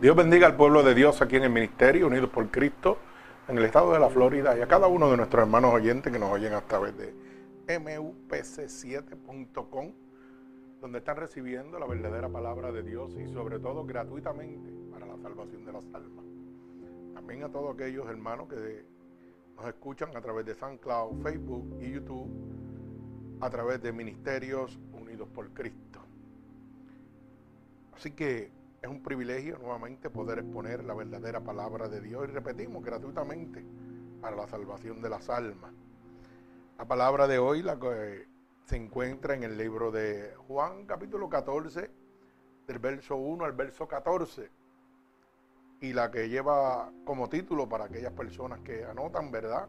[0.00, 2.96] Dios bendiga al pueblo de Dios aquí en el Ministerio Unidos por Cristo,
[3.48, 6.18] en el estado de la Florida, y a cada uno de nuestros hermanos oyentes que
[6.18, 7.12] nos oyen a través de
[7.78, 9.92] mupc7.com,
[10.80, 15.66] donde están recibiendo la verdadera palabra de Dios y sobre todo gratuitamente para la salvación
[15.66, 16.24] de las almas.
[17.12, 18.86] También a todos aquellos hermanos que
[19.54, 22.30] nos escuchan a través de SoundCloud, Facebook y YouTube,
[23.42, 26.00] a través de Ministerios Unidos por Cristo.
[27.92, 32.82] Así que es un privilegio nuevamente poder exponer la verdadera palabra de Dios y repetimos
[32.82, 33.64] gratuitamente
[34.20, 35.72] para la salvación de las almas.
[36.78, 38.26] La palabra de hoy la que
[38.64, 41.90] se encuentra en el libro de Juan capítulo 14
[42.66, 44.50] del verso 1 al verso 14
[45.82, 49.68] y la que lleva como título para aquellas personas que anotan, ¿verdad?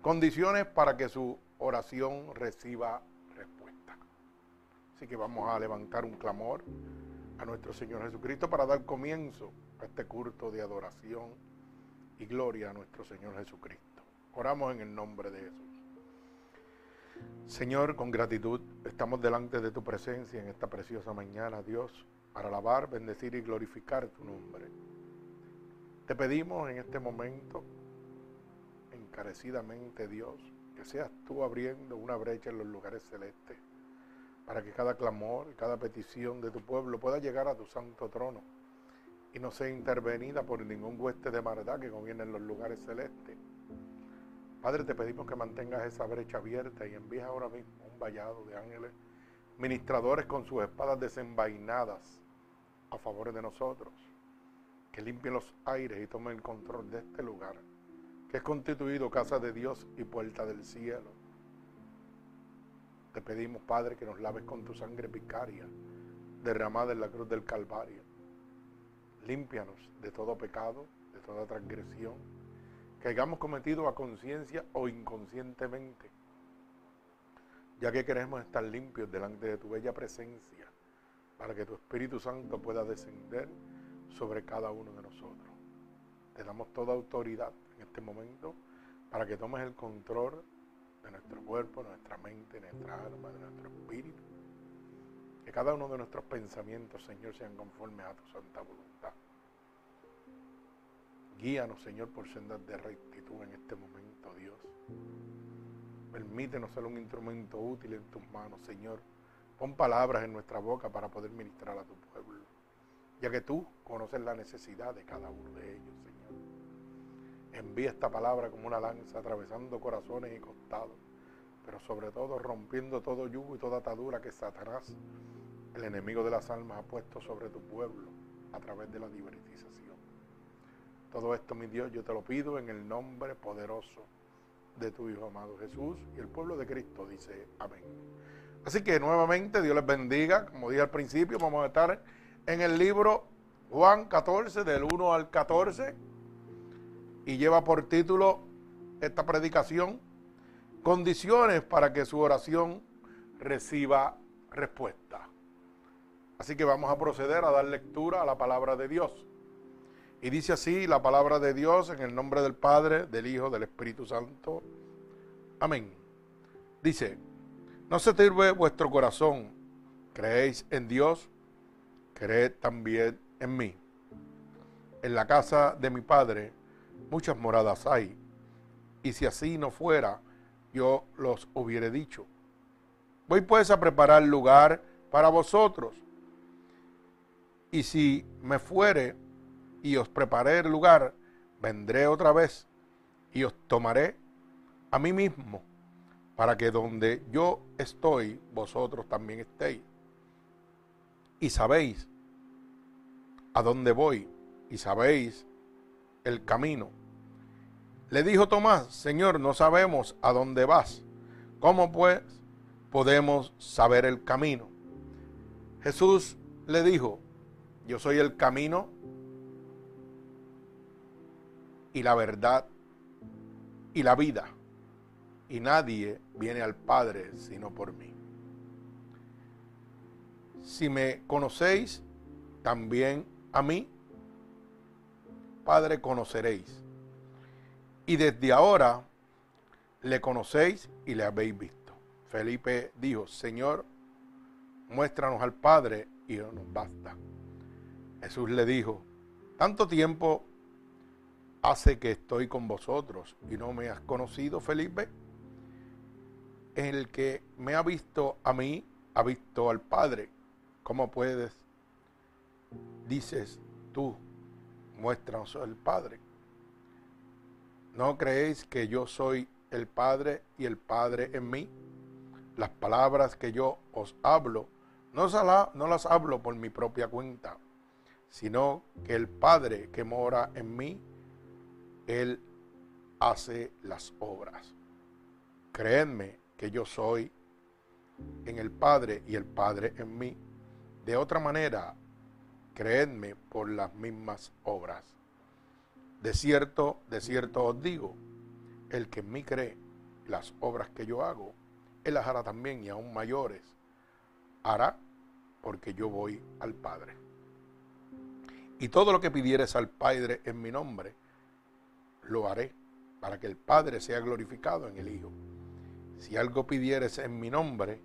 [0.00, 3.02] Condiciones para que su oración reciba
[3.36, 3.98] respuesta.
[4.94, 6.62] Así que vamos a levantar un clamor
[7.38, 11.30] a nuestro Señor Jesucristo para dar comienzo a este culto de adoración
[12.18, 14.02] y gloria a nuestro Señor Jesucristo.
[14.34, 15.66] Oramos en el nombre de Jesús.
[17.46, 22.90] Señor, con gratitud estamos delante de tu presencia en esta preciosa mañana, Dios, para alabar,
[22.90, 24.66] bendecir y glorificar tu nombre.
[26.06, 27.64] Te pedimos en este momento,
[28.92, 30.36] encarecidamente, Dios,
[30.76, 33.67] que seas tú abriendo una brecha en los lugares celestes
[34.48, 38.40] para que cada clamor, cada petición de tu pueblo pueda llegar a tu santo trono
[39.34, 43.36] y no sea intervenida por ningún hueste de maldad que conviene en los lugares celestes.
[44.62, 48.56] Padre, te pedimos que mantengas esa brecha abierta y envíes ahora mismo un vallado de
[48.56, 48.90] ángeles,
[49.58, 52.18] ministradores con sus espadas desenvainadas
[52.90, 53.92] a favor de nosotros,
[54.90, 57.56] que limpien los aires y tomen el control de este lugar,
[58.30, 61.17] que es constituido casa de Dios y puerta del cielo
[63.12, 65.66] te pedimos, Padre, que nos laves con tu sangre vicaria,
[66.42, 68.02] derramada en la cruz del Calvario.
[69.26, 72.14] Límpianos de todo pecado, de toda transgresión,
[73.00, 76.10] que hayamos cometido a conciencia o inconscientemente,
[77.80, 80.66] ya que queremos estar limpios delante de tu bella presencia,
[81.36, 83.48] para que tu Espíritu Santo pueda descender
[84.08, 85.48] sobre cada uno de nosotros.
[86.34, 88.54] Te damos toda autoridad en este momento
[89.10, 90.42] para que tomes el control
[91.02, 94.22] de nuestro cuerpo, nuestra mente, nuestra alma, de nuestro espíritu.
[95.44, 99.12] Que cada uno de nuestros pensamientos, Señor, sean conformes a tu santa voluntad.
[101.38, 104.58] Guíanos, Señor, por sendas de rectitud en este momento, Dios.
[106.12, 109.00] Permítenos ser un instrumento útil en tus manos, Señor.
[109.58, 112.44] Pon palabras en nuestra boca para poder ministrar a tu pueblo,
[113.20, 116.07] ya que tú conoces la necesidad de cada uno de ellos.
[117.52, 120.96] Envía esta palabra como una lanza atravesando corazones y costados,
[121.64, 124.96] pero sobre todo rompiendo todo yugo y toda atadura que Satanás,
[125.74, 128.10] el enemigo de las almas, ha puesto sobre tu pueblo
[128.52, 129.96] a través de la diversización.
[131.10, 134.04] Todo esto, mi Dios, yo te lo pido en el nombre poderoso
[134.78, 137.82] de tu Hijo amado Jesús y el pueblo de Cristo dice amén.
[138.64, 140.46] Así que nuevamente Dios les bendiga.
[140.46, 142.02] Como dije al principio, vamos a estar
[142.46, 143.24] en el libro
[143.70, 145.94] Juan 14, del 1 al 14
[147.28, 148.40] y lleva por título
[149.02, 150.00] esta predicación,
[150.82, 152.82] condiciones para que su oración
[153.38, 154.16] reciba
[154.50, 155.28] respuesta.
[156.38, 159.26] Así que vamos a proceder a dar lectura a la palabra de Dios.
[160.22, 163.64] Y dice así la palabra de Dios en el nombre del Padre, del Hijo, del
[163.64, 164.62] Espíritu Santo.
[165.60, 165.92] Amén.
[166.82, 167.18] Dice,
[167.90, 169.52] no se turbe vuestro corazón,
[170.14, 171.28] creéis en Dios,
[172.14, 173.76] creed también en mí.
[175.02, 176.56] En la casa de mi Padre
[177.10, 178.16] muchas moradas hay.
[179.02, 180.20] Y si así no fuera,
[180.72, 182.26] yo los hubiera dicho.
[183.26, 185.94] Voy pues a preparar lugar para vosotros.
[187.70, 189.14] Y si me fuere
[189.82, 191.14] y os preparé el lugar,
[191.60, 192.66] vendré otra vez
[193.32, 194.16] y os tomaré
[194.90, 195.62] a mí mismo,
[196.34, 199.82] para que donde yo estoy, vosotros también estéis.
[201.40, 202.08] Y sabéis
[203.52, 204.28] a dónde voy,
[204.70, 205.46] y sabéis
[206.24, 206.90] el camino.
[208.10, 211.02] Le dijo Tomás, Señor, no sabemos a dónde vas.
[211.60, 212.22] ¿Cómo pues
[212.90, 214.68] podemos saber el camino?
[215.82, 217.20] Jesús le dijo,
[217.86, 218.88] yo soy el camino
[221.92, 222.66] y la verdad
[223.92, 224.46] y la vida.
[225.50, 228.14] Y nadie viene al Padre sino por mí.
[230.62, 232.02] Si me conocéis,
[232.62, 233.88] también a mí,
[235.64, 236.87] Padre, conoceréis.
[238.08, 239.04] Y desde ahora
[240.00, 241.92] le conocéis y le habéis visto.
[242.28, 243.84] Felipe dijo, Señor,
[244.88, 247.14] muéstranos al Padre y no nos basta.
[248.22, 249.02] Jesús le dijo,
[249.58, 250.42] Tanto tiempo
[251.60, 255.10] hace que estoy con vosotros y no me has conocido, Felipe.
[256.76, 260.30] El que me ha visto a mí, ha visto al Padre.
[260.82, 261.52] ¿Cómo puedes?
[263.06, 263.60] Dices
[263.92, 264.16] tú,
[264.96, 266.20] muéstranos al Padre.
[267.94, 271.68] ¿No creéis que yo soy el Padre y el Padre en mí?
[272.56, 274.68] Las palabras que yo os hablo,
[275.12, 277.58] no, las hablo por mi propia cuenta
[278.30, 281.00] sino que el Padre que mora en mí,
[282.06, 282.40] Él
[283.20, 284.74] hace las obras.
[285.72, 287.30] Creedme que yo soy
[288.44, 290.36] en el Padre y el Padre en mí.
[291.04, 291.94] De otra manera,
[292.74, 295.02] creedme por las mismas obras.
[296.22, 298.16] De cierto, de cierto os digo,
[298.90, 299.76] el que en mí cree
[300.26, 301.54] las obras que yo hago,
[302.04, 303.62] él las hará también y aún mayores.
[304.62, 304.98] Hará
[305.60, 307.14] porque yo voy al Padre.
[308.80, 311.14] Y todo lo que pidieres al Padre en mi nombre,
[312.22, 312.72] lo haré,
[313.20, 315.30] para que el Padre sea glorificado en el Hijo.
[316.18, 318.00] Si algo pidieres en mi nombre,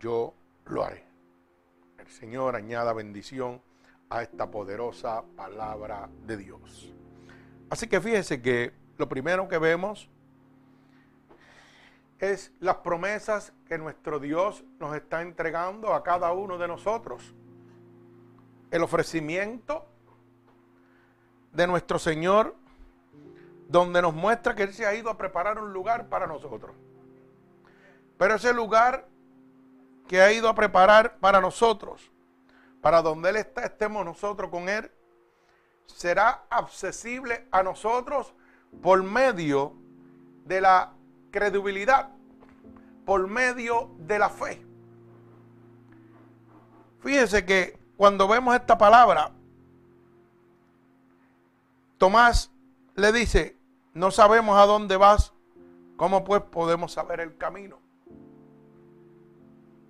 [0.00, 0.34] yo
[0.66, 1.04] lo haré.
[1.98, 3.60] El Señor añada bendición
[4.10, 6.92] a esta poderosa palabra de Dios.
[7.72, 10.06] Así que fíjese que lo primero que vemos
[12.18, 17.34] es las promesas que nuestro Dios nos está entregando a cada uno de nosotros
[18.70, 19.86] el ofrecimiento
[21.54, 22.54] de nuestro Señor,
[23.68, 26.76] donde nos muestra que Él se ha ido a preparar un lugar para nosotros.
[28.18, 29.08] Pero ese lugar
[30.06, 32.12] que ha ido a preparar para nosotros,
[32.82, 34.90] para donde Él está, estemos nosotros con Él,
[35.96, 38.34] será accesible a nosotros
[38.82, 39.74] por medio
[40.44, 40.92] de la
[41.30, 42.10] credibilidad,
[43.04, 44.64] por medio de la fe.
[47.00, 49.32] Fíjense que cuando vemos esta palabra,
[51.98, 52.50] Tomás
[52.96, 53.56] le dice,
[53.94, 55.32] no sabemos a dónde vas,
[55.96, 57.78] ¿cómo pues podemos saber el camino?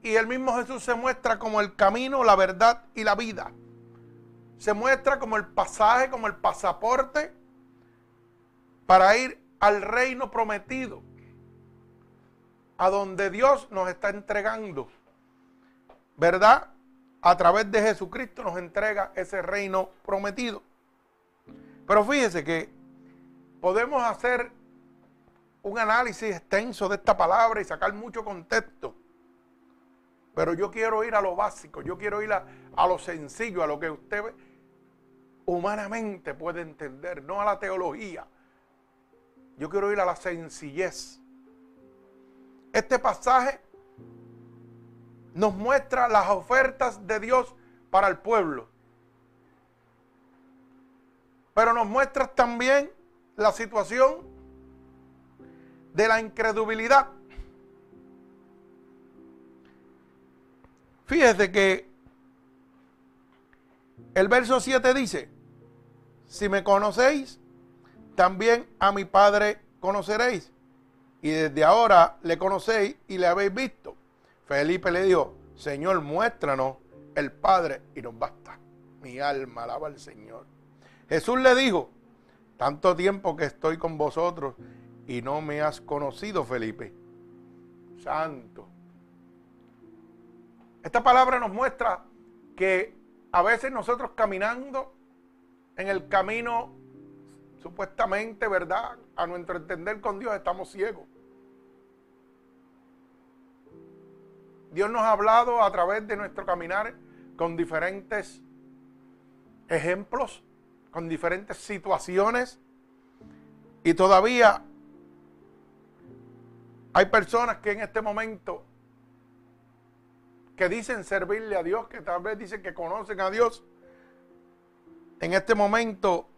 [0.02, 3.52] Y el mismo Jesús se muestra como el camino, la verdad y la vida.
[4.62, 7.32] Se muestra como el pasaje, como el pasaporte
[8.86, 11.02] para ir al reino prometido,
[12.78, 14.88] a donde Dios nos está entregando.
[16.16, 16.68] ¿Verdad?
[17.22, 20.62] a través de Jesucristo nos entrega ese reino prometido.
[21.86, 22.68] Pero fíjese que
[23.60, 24.52] podemos hacer
[25.62, 28.94] un análisis extenso de esta palabra y sacar mucho contexto.
[30.36, 33.66] Pero yo quiero ir a lo básico, yo quiero ir a, a lo sencillo, a
[33.66, 34.22] lo que usted
[35.46, 38.26] humanamente puede entender, no a la teología.
[39.58, 41.20] Yo quiero ir a la sencillez.
[42.72, 43.60] Este pasaje
[45.34, 47.54] nos muestra las ofertas de Dios
[47.90, 48.68] para el pueblo.
[51.54, 52.90] Pero nos muestra también
[53.36, 54.26] la situación
[55.92, 57.08] de la incredulidad.
[61.06, 61.92] Fíjese que
[64.14, 65.28] el verso 7 dice,
[66.32, 67.38] si me conocéis,
[68.14, 70.50] también a mi Padre conoceréis.
[71.20, 73.94] Y desde ahora le conocéis y le habéis visto.
[74.46, 76.78] Felipe le dijo, Señor, muéstranos
[77.14, 78.58] el Padre y nos basta.
[79.02, 80.46] Mi alma alaba al Señor.
[81.06, 81.90] Jesús le dijo,
[82.56, 84.54] tanto tiempo que estoy con vosotros
[85.06, 86.94] y no me has conocido, Felipe.
[88.02, 88.66] Santo.
[90.82, 92.04] Esta palabra nos muestra
[92.56, 92.96] que
[93.32, 94.94] a veces nosotros caminando
[95.76, 96.72] en el camino
[97.62, 98.96] supuestamente, ¿verdad?
[99.16, 101.06] A nuestro entender con Dios estamos ciegos.
[104.72, 106.94] Dios nos ha hablado a través de nuestro caminar
[107.36, 108.42] con diferentes
[109.68, 110.42] ejemplos,
[110.90, 112.58] con diferentes situaciones.
[113.84, 114.62] Y todavía
[116.94, 118.64] hay personas que en este momento
[120.56, 123.64] que dicen servirle a Dios, que tal vez dicen que conocen a Dios,
[125.22, 126.28] en este momento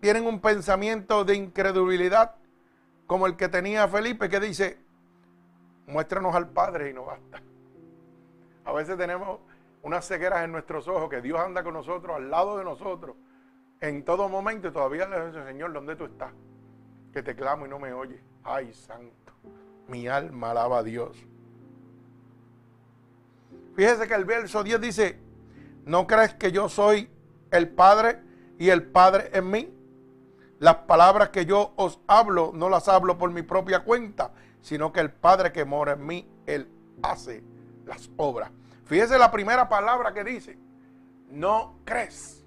[0.00, 2.34] tienen un pensamiento de incredulidad
[3.06, 4.76] como el que tenía Felipe, que dice,
[5.86, 7.40] muéstranos al Padre y no basta.
[8.64, 9.38] A veces tenemos
[9.82, 13.14] unas cegueras en nuestros ojos que Dios anda con nosotros, al lado de nosotros,
[13.80, 16.32] en todo momento y todavía le dice, Señor, ¿dónde tú estás?
[17.12, 18.20] Que te clamo y no me oyes.
[18.42, 19.32] Ay, santo,
[19.86, 21.16] mi alma alaba a Dios.
[23.76, 25.27] Fíjese que el verso 10 dice,
[25.88, 27.10] ¿no crees que yo soy
[27.50, 28.20] el Padre
[28.58, 29.74] y el Padre en mí?
[30.58, 35.00] Las palabras que yo os hablo no las hablo por mi propia cuenta, sino que
[35.00, 36.68] el Padre que mora en mí, Él
[37.02, 37.42] hace
[37.86, 38.50] las obras.
[38.84, 40.58] Fíjese la primera palabra que dice,
[41.30, 42.44] no crees.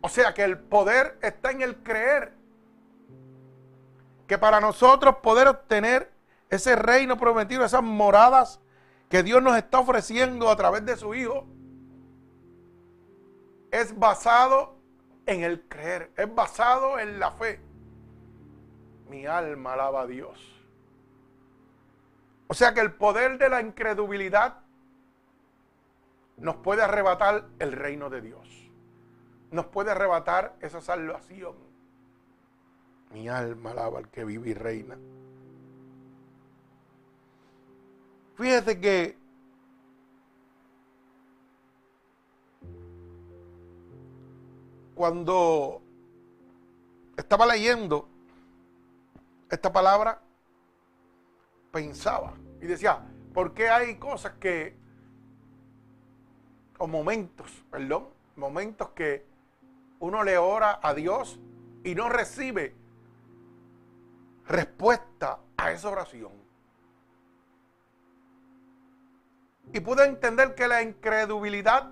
[0.00, 2.32] O sea que el poder está en el creer.
[4.26, 6.10] Que para nosotros poder obtener
[6.48, 8.58] ese reino prometido, esas moradas
[9.10, 11.46] que Dios nos está ofreciendo a través de su Hijo,
[13.74, 14.76] es basado
[15.26, 17.58] en el creer, es basado en la fe.
[19.10, 20.62] Mi alma alaba a Dios.
[22.46, 24.60] O sea que el poder de la incredulidad
[26.36, 28.48] nos puede arrebatar el reino de Dios.
[29.50, 31.56] Nos puede arrebatar esa salvación.
[33.10, 34.96] Mi alma alaba al que vive y reina.
[38.36, 39.18] Fíjese que
[44.94, 45.82] cuando
[47.16, 48.08] estaba leyendo
[49.50, 50.20] esta palabra,
[51.70, 54.76] pensaba y decía, ¿por qué hay cosas que,
[56.78, 59.26] o momentos, perdón, momentos que
[60.00, 61.38] uno le ora a Dios
[61.82, 62.74] y no recibe
[64.46, 66.32] respuesta a esa oración?
[69.72, 71.90] Y pude entender que la incredulidad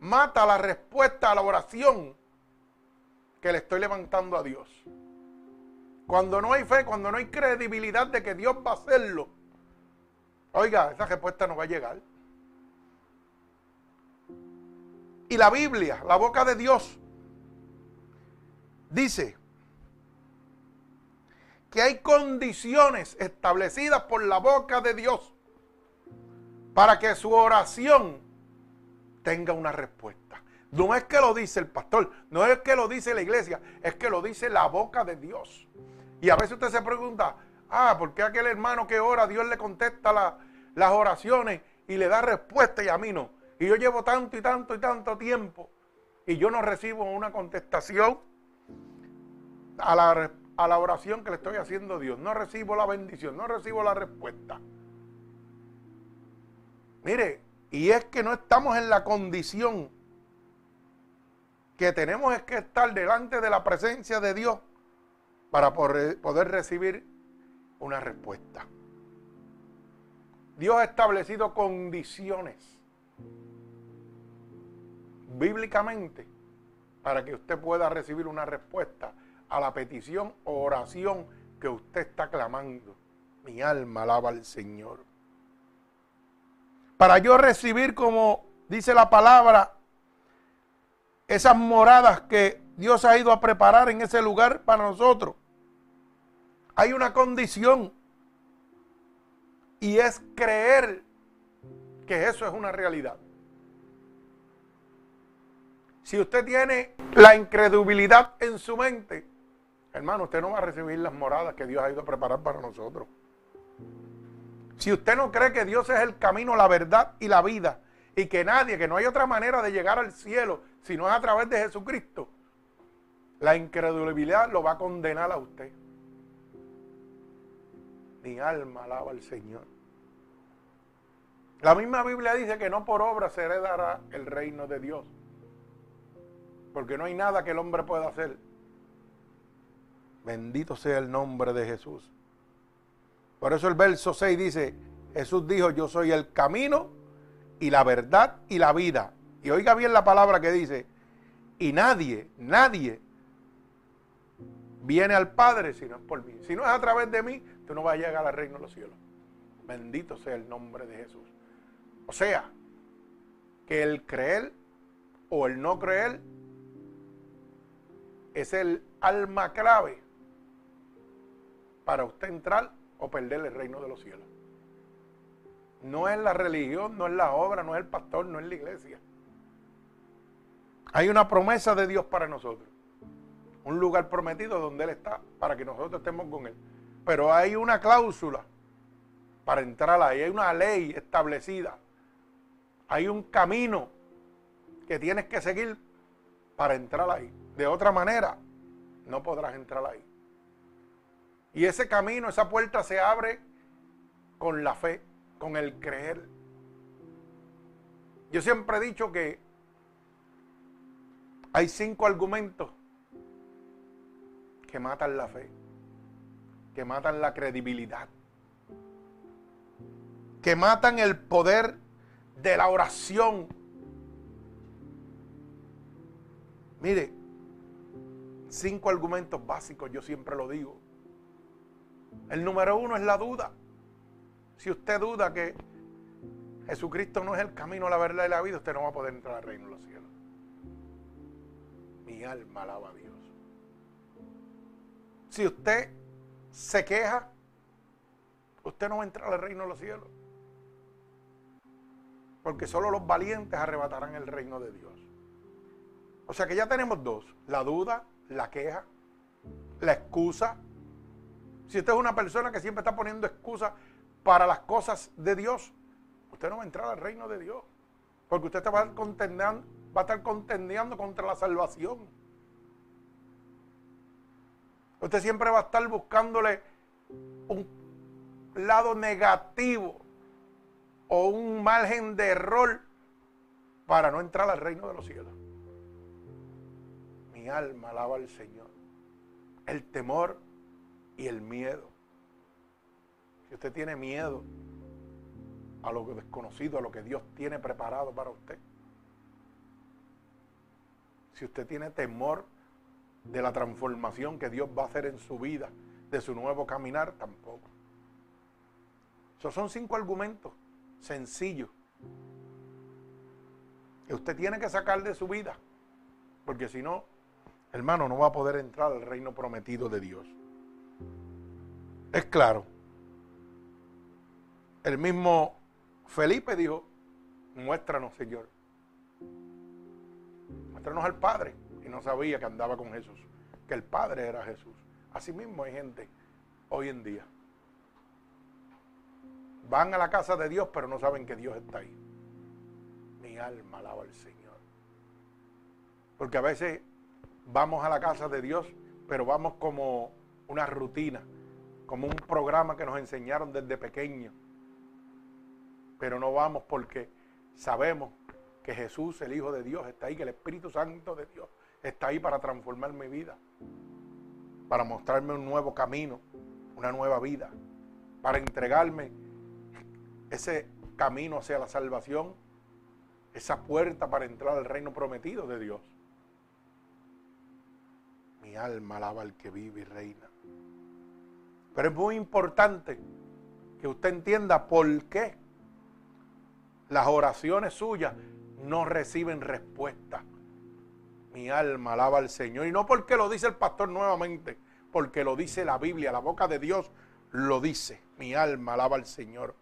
[0.00, 2.17] mata la respuesta a la oración
[3.40, 4.68] que le estoy levantando a Dios.
[6.06, 9.28] Cuando no hay fe, cuando no hay credibilidad de que Dios va a hacerlo,
[10.52, 12.00] oiga, esa respuesta no va a llegar.
[15.28, 16.98] Y la Biblia, la boca de Dios,
[18.90, 19.36] dice
[21.70, 25.34] que hay condiciones establecidas por la boca de Dios
[26.72, 28.18] para que su oración
[29.22, 30.17] tenga una respuesta.
[30.70, 33.94] No es que lo dice el pastor, no es que lo dice la iglesia, es
[33.94, 35.66] que lo dice la boca de Dios.
[36.20, 37.36] Y a veces usted se pregunta,
[37.70, 40.12] ah, ¿por qué aquel hermano que ora, Dios le contesta
[40.74, 43.30] las oraciones y le da respuesta y a mí no?
[43.58, 45.70] Y yo llevo tanto y tanto y tanto tiempo
[46.26, 48.18] y yo no recibo una contestación
[49.78, 52.18] a la, a la oración que le estoy haciendo a Dios.
[52.18, 54.60] No recibo la bendición, no recibo la respuesta.
[57.02, 59.90] Mire, y es que no estamos en la condición
[61.78, 64.58] que tenemos es que estar delante de la presencia de Dios
[65.50, 67.06] para poder recibir
[67.78, 68.66] una respuesta.
[70.58, 72.78] Dios ha establecido condiciones
[75.38, 76.26] bíblicamente
[77.02, 79.14] para que usted pueda recibir una respuesta
[79.48, 81.26] a la petición o oración
[81.58, 82.94] que usted está clamando.
[83.44, 85.08] Mi alma alaba al Señor
[86.98, 89.77] para yo recibir, como dice la palabra,
[91.28, 95.36] esas moradas que Dios ha ido a preparar en ese lugar para nosotros.
[96.74, 97.92] Hay una condición
[99.78, 101.02] y es creer
[102.06, 103.16] que eso es una realidad.
[106.02, 109.26] Si usted tiene la incredulidad en su mente,
[109.92, 112.62] hermano, usted no va a recibir las moradas que Dios ha ido a preparar para
[112.62, 113.06] nosotros.
[114.78, 117.80] Si usted no cree que Dios es el camino, la verdad y la vida,
[118.16, 121.14] y que nadie, que no hay otra manera de llegar al cielo si no es
[121.14, 122.28] a través de Jesucristo,
[123.40, 125.70] la incredulidad lo va a condenar a usted.
[128.22, 129.64] Mi alma alaba al Señor.
[131.60, 135.04] La misma Biblia dice que no por obra se heredará el reino de Dios.
[136.72, 138.36] Porque no hay nada que el hombre pueda hacer.
[140.24, 142.10] Bendito sea el nombre de Jesús.
[143.40, 144.74] Por eso el verso 6 dice,
[145.14, 146.90] Jesús dijo, yo soy el camino
[147.60, 149.12] y la verdad y la vida.
[149.42, 150.86] Y oiga bien la palabra que dice,
[151.58, 153.00] y nadie, nadie
[154.82, 156.34] viene al Padre si no es por mí.
[156.46, 158.60] Si no es a través de mí, tú no vas a llegar al reino de
[158.60, 158.96] los cielos.
[159.66, 161.28] Bendito sea el nombre de Jesús.
[162.06, 162.50] O sea,
[163.66, 164.52] que el creer
[165.28, 166.20] o el no creer
[168.34, 170.02] es el alma clave
[171.84, 174.26] para usted entrar o perder el reino de los cielos.
[175.82, 178.54] No es la religión, no es la obra, no es el pastor, no es la
[178.54, 178.98] iglesia.
[180.92, 182.68] Hay una promesa de Dios para nosotros.
[183.64, 186.54] Un lugar prometido donde Él está para que nosotros estemos con Él.
[187.04, 188.44] Pero hay una cláusula
[189.44, 190.22] para entrar ahí.
[190.22, 191.76] Hay una ley establecida.
[192.88, 193.88] Hay un camino
[194.86, 195.78] que tienes que seguir
[196.56, 197.30] para entrar ahí.
[197.56, 198.38] De otra manera,
[199.06, 200.04] no podrás entrar ahí.
[201.52, 203.40] Y ese camino, esa puerta se abre
[204.38, 205.02] con la fe,
[205.38, 206.28] con el creer.
[208.30, 209.38] Yo siempre he dicho que
[211.52, 212.70] hay cinco argumentos
[214.66, 215.50] que matan la fe,
[216.74, 218.08] que matan la credibilidad,
[220.42, 221.78] que matan el poder
[222.42, 223.48] de la oración.
[226.80, 227.12] Mire,
[228.48, 230.78] cinco argumentos básicos, yo siempre lo digo.
[232.28, 233.52] El número uno es la duda.
[234.58, 235.54] Si usted duda que
[236.66, 239.14] Jesucristo no es el camino, la verdad y la vida, usted no va a poder
[239.14, 240.10] entrar al reino de los cielos.
[242.04, 243.14] Mi alma alaba a Dios.
[245.30, 245.90] Si usted
[246.50, 247.28] se queja,
[248.64, 250.08] usted no va a entrar al reino de los cielos.
[252.42, 254.92] Porque solo los valientes arrebatarán el reino de Dios.
[256.26, 258.84] O sea que ya tenemos dos, la duda, la queja,
[259.80, 260.56] la excusa.
[261.68, 263.72] Si usted es una persona que siempre está poniendo excusas
[264.28, 265.72] para las cosas de Dios,
[266.30, 267.64] usted no va a entrar al reino de Dios.
[268.28, 269.64] Porque usted va a estar contendiendo,
[269.96, 272.00] va a estar contendiendo contra la salvación.
[275.00, 276.60] Usted siempre va a estar buscándole
[277.48, 277.66] un
[278.54, 279.96] lado negativo
[281.08, 282.82] o un margen de error
[283.86, 285.32] para no entrar al reino de los cielos.
[287.32, 288.68] Mi alma alaba al Señor.
[289.64, 290.38] El temor
[291.16, 291.97] y el miedo.
[293.48, 294.44] Si usted tiene miedo
[295.82, 298.58] a lo desconocido, a lo que Dios tiene preparado para usted.
[301.34, 302.44] Si usted tiene temor
[303.24, 305.70] de la transformación que Dios va a hacer en su vida,
[306.10, 307.68] de su nuevo caminar, tampoco.
[309.38, 310.52] Esos son cinco argumentos
[311.00, 311.70] sencillos
[314.06, 315.56] que usted tiene que sacar de su vida,
[316.44, 317.04] porque si no,
[317.72, 320.26] hermano, no va a poder entrar al reino prometido de Dios.
[322.12, 322.64] Es claro.
[324.88, 325.54] El mismo
[326.06, 326.82] Felipe dijo,
[327.54, 328.48] muéstranos, Señor.
[330.70, 331.54] Muéstranos al Padre.
[331.84, 333.20] Y no sabía que andaba con Jesús,
[333.66, 334.74] que el Padre era Jesús.
[335.12, 336.08] Así mismo hay gente
[336.70, 337.26] hoy en día.
[339.68, 341.94] Van a la casa de Dios, pero no saben que Dios está ahí.
[343.20, 344.56] Mi alma alaba al Señor.
[346.16, 346.80] Porque a veces
[347.44, 348.66] vamos a la casa de Dios,
[349.06, 350.12] pero vamos como
[350.46, 351.20] una rutina,
[351.84, 354.32] como un programa que nos enseñaron desde pequeños
[355.98, 357.10] pero no vamos porque
[357.54, 358.12] sabemos
[358.62, 361.48] que Jesús, el Hijo de Dios, está ahí, que el Espíritu Santo de Dios
[361.82, 363.36] está ahí para transformar mi vida,
[364.68, 366.20] para mostrarme un nuevo camino,
[366.76, 367.50] una nueva vida,
[368.22, 369.10] para entregarme
[370.30, 372.34] ese camino hacia la salvación,
[373.32, 375.80] esa puerta para entrar al reino prometido de Dios.
[378.42, 380.28] Mi alma alaba al que vive y reina.
[381.74, 382.98] Pero es muy importante
[383.80, 385.36] que usted entienda por qué
[386.88, 388.14] las oraciones suyas
[388.62, 390.24] no reciben respuesta.
[391.32, 392.66] Mi alma alaba al Señor.
[392.66, 394.58] Y no porque lo dice el pastor nuevamente,
[394.90, 396.90] porque lo dice la Biblia, la boca de Dios
[397.30, 398.00] lo dice.
[398.18, 399.54] Mi alma alaba al Señor.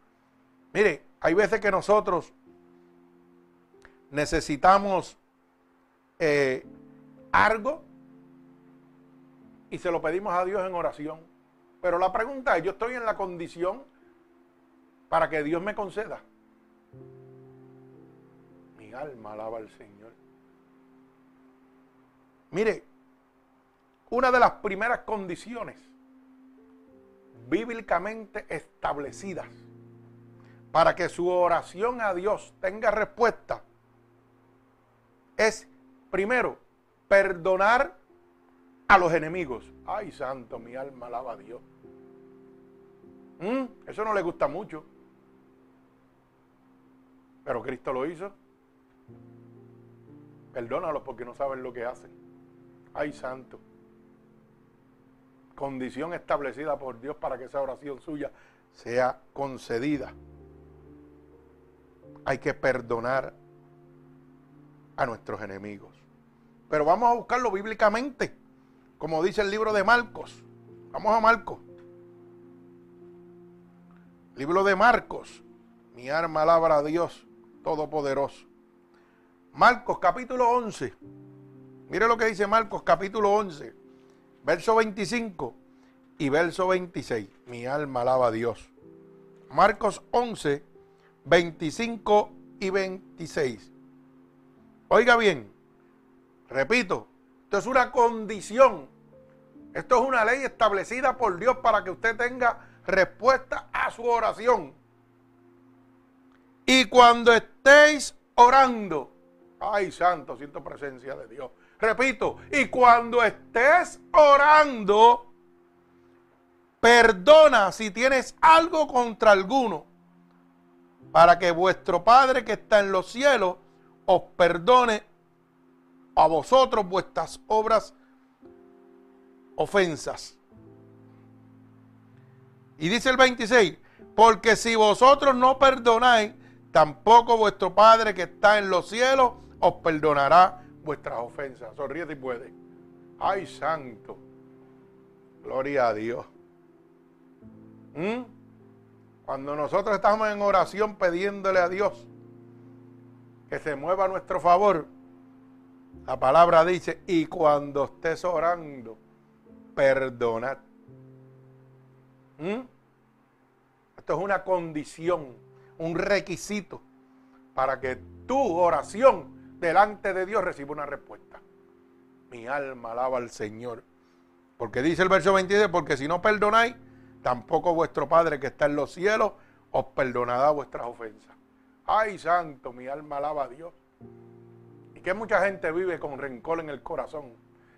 [0.73, 2.33] Mire, hay veces que nosotros
[4.11, 5.19] necesitamos
[6.19, 6.65] eh,
[7.33, 7.83] algo
[9.71, 11.21] y se lo pedimos a Dios en oración.
[11.83, 13.83] Pero la pregunta es, ¿yo estoy en la condición
[15.09, 16.21] para que Dios me conceda?
[18.97, 20.13] Alma alaba al Señor.
[22.51, 22.85] Mire,
[24.11, 25.77] una de las primeras condiciones
[27.49, 29.49] bíblicamente establecidas
[30.73, 33.63] para que su oración a Dios tenga respuesta
[35.37, 35.69] es,
[36.11, 36.59] primero,
[37.09, 37.97] perdonar
[38.89, 39.71] a los enemigos.
[39.87, 41.61] Ay, santo, mi alma alaba a Dios.
[43.41, 44.85] Mm, eso no le gusta mucho.
[47.45, 48.33] Pero Cristo lo hizo.
[50.57, 52.11] Perdónalos porque no saben lo que hacen.
[52.95, 53.61] Ay, santo.
[55.55, 58.33] Condición establecida por Dios para que esa oración suya
[58.73, 60.15] sea concedida.
[62.25, 63.35] Hay que perdonar
[64.97, 65.95] a nuestros enemigos.
[66.71, 68.35] Pero vamos a buscarlo bíblicamente,
[68.97, 70.43] como dice el libro de Marcos.
[70.91, 71.59] Vamos a Marcos.
[74.37, 75.45] Libro de Marcos.
[75.95, 77.27] Mi arma alabra a Dios
[77.63, 78.46] Todopoderoso.
[79.57, 80.93] Marcos capítulo 11.
[81.89, 83.75] Mire lo que dice Marcos capítulo 11,
[84.45, 85.55] verso 25
[86.19, 87.27] y verso 26.
[87.47, 88.71] Mi alma alaba a Dios.
[89.51, 90.63] Marcos 11,
[91.25, 93.73] 25 y 26.
[94.89, 95.51] Oiga bien,
[96.51, 97.09] repito,
[97.45, 98.91] esto es una condición.
[99.73, 104.75] Esto es una ley establecida por Dios para que usted tenga respuesta a su oración.
[106.67, 109.16] Y cuando estéis orando,
[109.73, 111.51] Ay, santo, siento presencia de Dios.
[111.79, 115.27] Repito, y cuando estés orando,
[116.81, 119.85] perdona si tienes algo contra alguno,
[121.11, 123.57] para que vuestro Padre que está en los cielos
[124.05, 125.03] os perdone
[126.15, 127.93] a vosotros vuestras obras
[129.57, 130.39] ofensas.
[132.79, 133.79] Y dice el 26,
[134.15, 136.33] porque si vosotros no perdonáis,
[136.71, 141.75] tampoco vuestro Padre que está en los cielos os perdonará vuestras ofensas.
[141.77, 142.53] Sonríe si puede.
[143.19, 144.19] Ay, santo.
[145.43, 146.27] Gloria a Dios.
[147.95, 148.23] ¿Mm?
[149.25, 152.07] Cuando nosotros estamos en oración pidiéndole a Dios
[153.49, 154.87] que se mueva a nuestro favor,
[156.07, 158.99] la palabra dice, y cuando estés orando,
[159.75, 160.59] perdonad.
[162.39, 162.61] ¿Mm?
[163.97, 165.35] Esto es una condición,
[165.79, 166.81] un requisito
[167.55, 169.36] para que tu oración
[169.67, 171.41] delante de Dios reciba una respuesta.
[172.31, 173.83] Mi alma alaba al Señor.
[174.57, 176.75] Porque dice el verso 22, porque si no perdonáis,
[177.23, 179.33] tampoco vuestro Padre que está en los cielos
[179.71, 181.37] os perdonará vuestras ofensas.
[181.85, 183.75] Ay, santo, mi alma alaba a Dios.
[184.95, 187.35] Y que mucha gente vive con rencor en el corazón.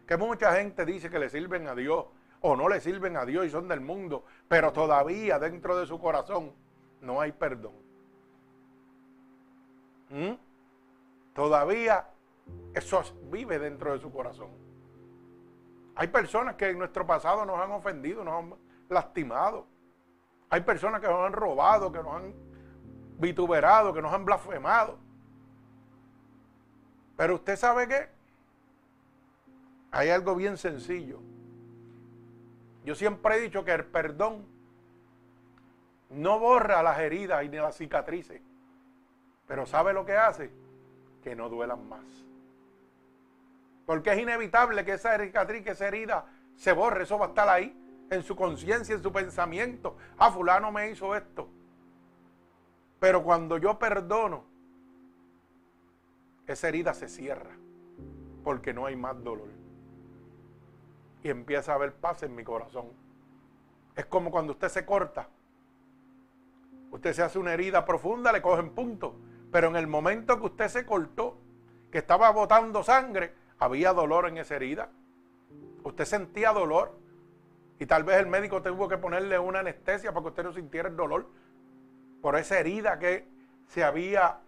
[0.07, 2.07] Que mucha gente dice que le sirven a Dios
[2.41, 5.99] o no le sirven a Dios y son del mundo, pero todavía dentro de su
[5.99, 6.53] corazón
[7.01, 7.75] no hay perdón.
[10.11, 10.48] ¿Mm?
[11.39, 12.05] Todavía
[12.75, 14.51] eso vive dentro de su corazón.
[15.95, 18.55] Hay personas que en nuestro pasado nos han ofendido, nos han
[18.89, 19.65] lastimado.
[20.51, 22.35] Hay personas que nos han robado, que nos han
[23.21, 24.99] vituperado, que nos han blasfemado.
[27.17, 28.09] Pero usted sabe que
[29.93, 31.21] hay algo bien sencillo.
[32.85, 34.45] Yo siempre he dicho que el perdón
[36.11, 38.43] no borra las heridas y ni las cicatrices,
[39.47, 40.68] pero ¿sabe lo que hace?
[41.23, 42.05] Que no duelan más.
[43.87, 46.27] Porque es inevitable que esa cicatriz, esa herida
[46.57, 47.75] se borre, eso va a estar ahí,
[48.11, 49.97] en su conciencia, en su pensamiento.
[50.19, 51.49] Ah, fulano me hizo esto.
[53.01, 54.45] Pero cuando yo perdono,
[56.47, 57.57] esa herida se cierra,
[58.43, 59.59] porque no hay más dolor
[61.23, 62.87] y empieza a haber paz en mi corazón.
[63.97, 65.29] Es como cuando usted se corta.
[66.91, 69.15] Usted se hace una herida profunda, le cogen punto.
[69.51, 71.39] Pero en el momento que usted se cortó,
[71.91, 74.91] que estaba botando sangre, había dolor en esa herida.
[75.83, 76.99] Usted sentía dolor.
[77.81, 80.89] Y tal vez el médico tuvo que ponerle una anestesia para que usted no sintiera
[80.89, 81.29] el dolor
[82.21, 83.25] por esa herida que
[83.69, 84.41] se había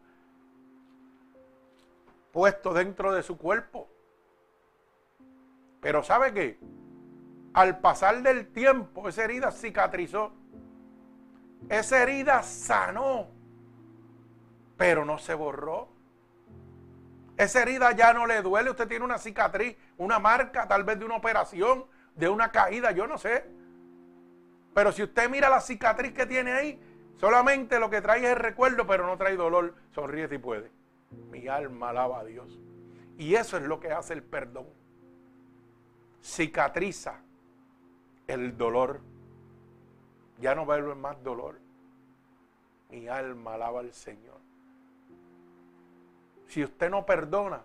[2.32, 3.88] puesto dentro de su cuerpo.
[5.80, 6.58] Pero ¿sabe qué?
[7.54, 10.32] Al pasar del tiempo, esa herida cicatrizó.
[11.68, 13.28] Esa herida sanó,
[14.80, 15.88] pero no se borró.
[17.36, 18.70] Esa herida ya no le duele.
[18.70, 23.06] Usted tiene una cicatriz, una marca, tal vez de una operación, de una caída, yo
[23.06, 23.44] no sé.
[24.72, 26.80] Pero si usted mira la cicatriz que tiene ahí,
[27.18, 29.74] solamente lo que trae es el recuerdo, pero no trae dolor.
[29.90, 30.70] Sonríe si puede.
[31.30, 32.58] Mi alma alaba a Dios.
[33.18, 34.66] Y eso es lo que hace el perdón
[36.22, 37.20] cicatriza
[38.26, 39.02] el dolor.
[40.38, 41.58] Ya no va a haber más dolor.
[42.88, 44.40] Mi alma alaba al Señor.
[46.50, 47.62] Si usted no perdona,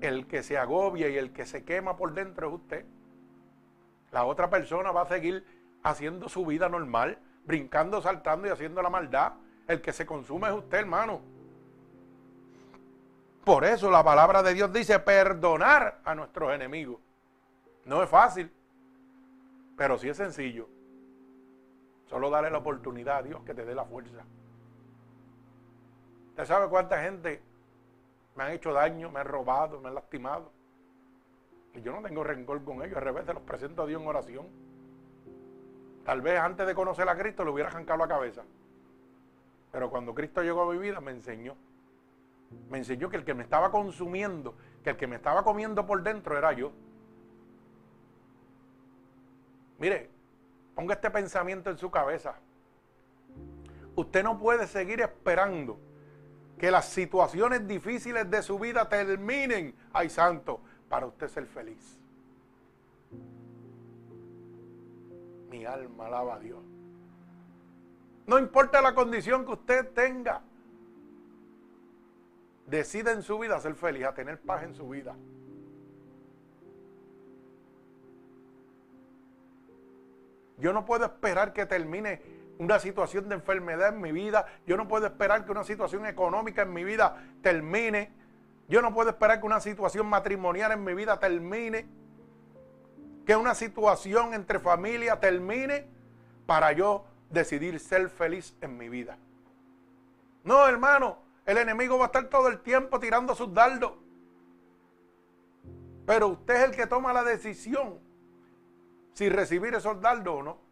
[0.00, 2.84] el que se agobia y el que se quema por dentro es usted.
[4.10, 5.44] La otra persona va a seguir
[5.84, 9.34] haciendo su vida normal, brincando, saltando y haciendo la maldad.
[9.68, 11.20] El que se consume es usted, hermano.
[13.44, 16.98] Por eso la palabra de Dios dice perdonar a nuestros enemigos.
[17.84, 18.50] No es fácil,
[19.76, 20.68] pero sí es sencillo.
[22.06, 24.24] Solo darle la oportunidad a Dios que te dé la fuerza.
[26.32, 27.40] ¿Usted sabe cuánta gente
[28.34, 30.50] me han hecho daño, me han robado, me han lastimado?
[31.74, 34.08] Y yo no tengo rencor con ellos, al revés, se los presento a Dios en
[34.08, 34.46] oración.
[36.04, 38.42] Tal vez antes de conocer a Cristo le hubiera arrancado la cabeza.
[39.70, 41.56] Pero cuando Cristo llegó a mi vida me enseñó
[42.68, 46.02] me enseñó que el que me estaba consumiendo, que el que me estaba comiendo por
[46.02, 46.72] dentro era yo.
[49.78, 50.10] Mire,
[50.74, 52.34] ponga este pensamiento en su cabeza.
[53.96, 55.78] Usted no puede seguir esperando
[56.62, 61.98] que las situaciones difíciles de su vida terminen, ay santo, para usted ser feliz.
[65.50, 66.62] Mi alma alaba a Dios.
[68.28, 70.40] No importa la condición que usted tenga
[72.68, 75.16] decida en su vida ser feliz, a tener paz en su vida.
[80.58, 82.22] Yo no puedo esperar que termine
[82.62, 84.46] una situación de enfermedad en mi vida.
[84.66, 88.12] Yo no puedo esperar que una situación económica en mi vida termine.
[88.68, 91.86] Yo no puedo esperar que una situación matrimonial en mi vida termine.
[93.26, 95.86] Que una situación entre familia termine
[96.46, 99.18] para yo decidir ser feliz en mi vida.
[100.44, 103.92] No, hermano, el enemigo va a estar todo el tiempo tirando sus dardos.
[106.06, 108.00] Pero usted es el que toma la decisión
[109.14, 110.71] si recibir esos dardos o no.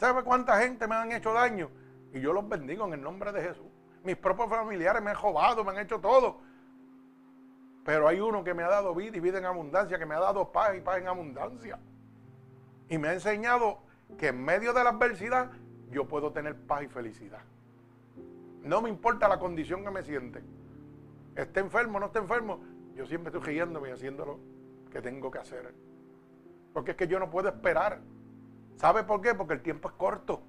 [0.00, 1.68] ¿Sabe cuánta gente me han hecho daño?
[2.14, 3.66] Y yo los bendigo en el nombre de Jesús.
[4.02, 6.38] Mis propios familiares me han robado, me han hecho todo.
[7.84, 10.20] Pero hay uno que me ha dado vida y vida en abundancia, que me ha
[10.20, 11.78] dado paz y paz en abundancia.
[12.88, 13.80] Y me ha enseñado
[14.16, 15.50] que en medio de la adversidad
[15.90, 17.42] yo puedo tener paz y felicidad.
[18.62, 20.42] No me importa la condición que me siente.
[21.36, 22.58] Esté enfermo o no esté enfermo,
[22.94, 24.38] yo siempre estoy riéndome y haciendo lo
[24.90, 25.74] que tengo que hacer.
[26.72, 28.00] Porque es que yo no puedo esperar.
[28.80, 29.34] ¿Sabe por qué?
[29.34, 30.40] Porque el tiempo es corto.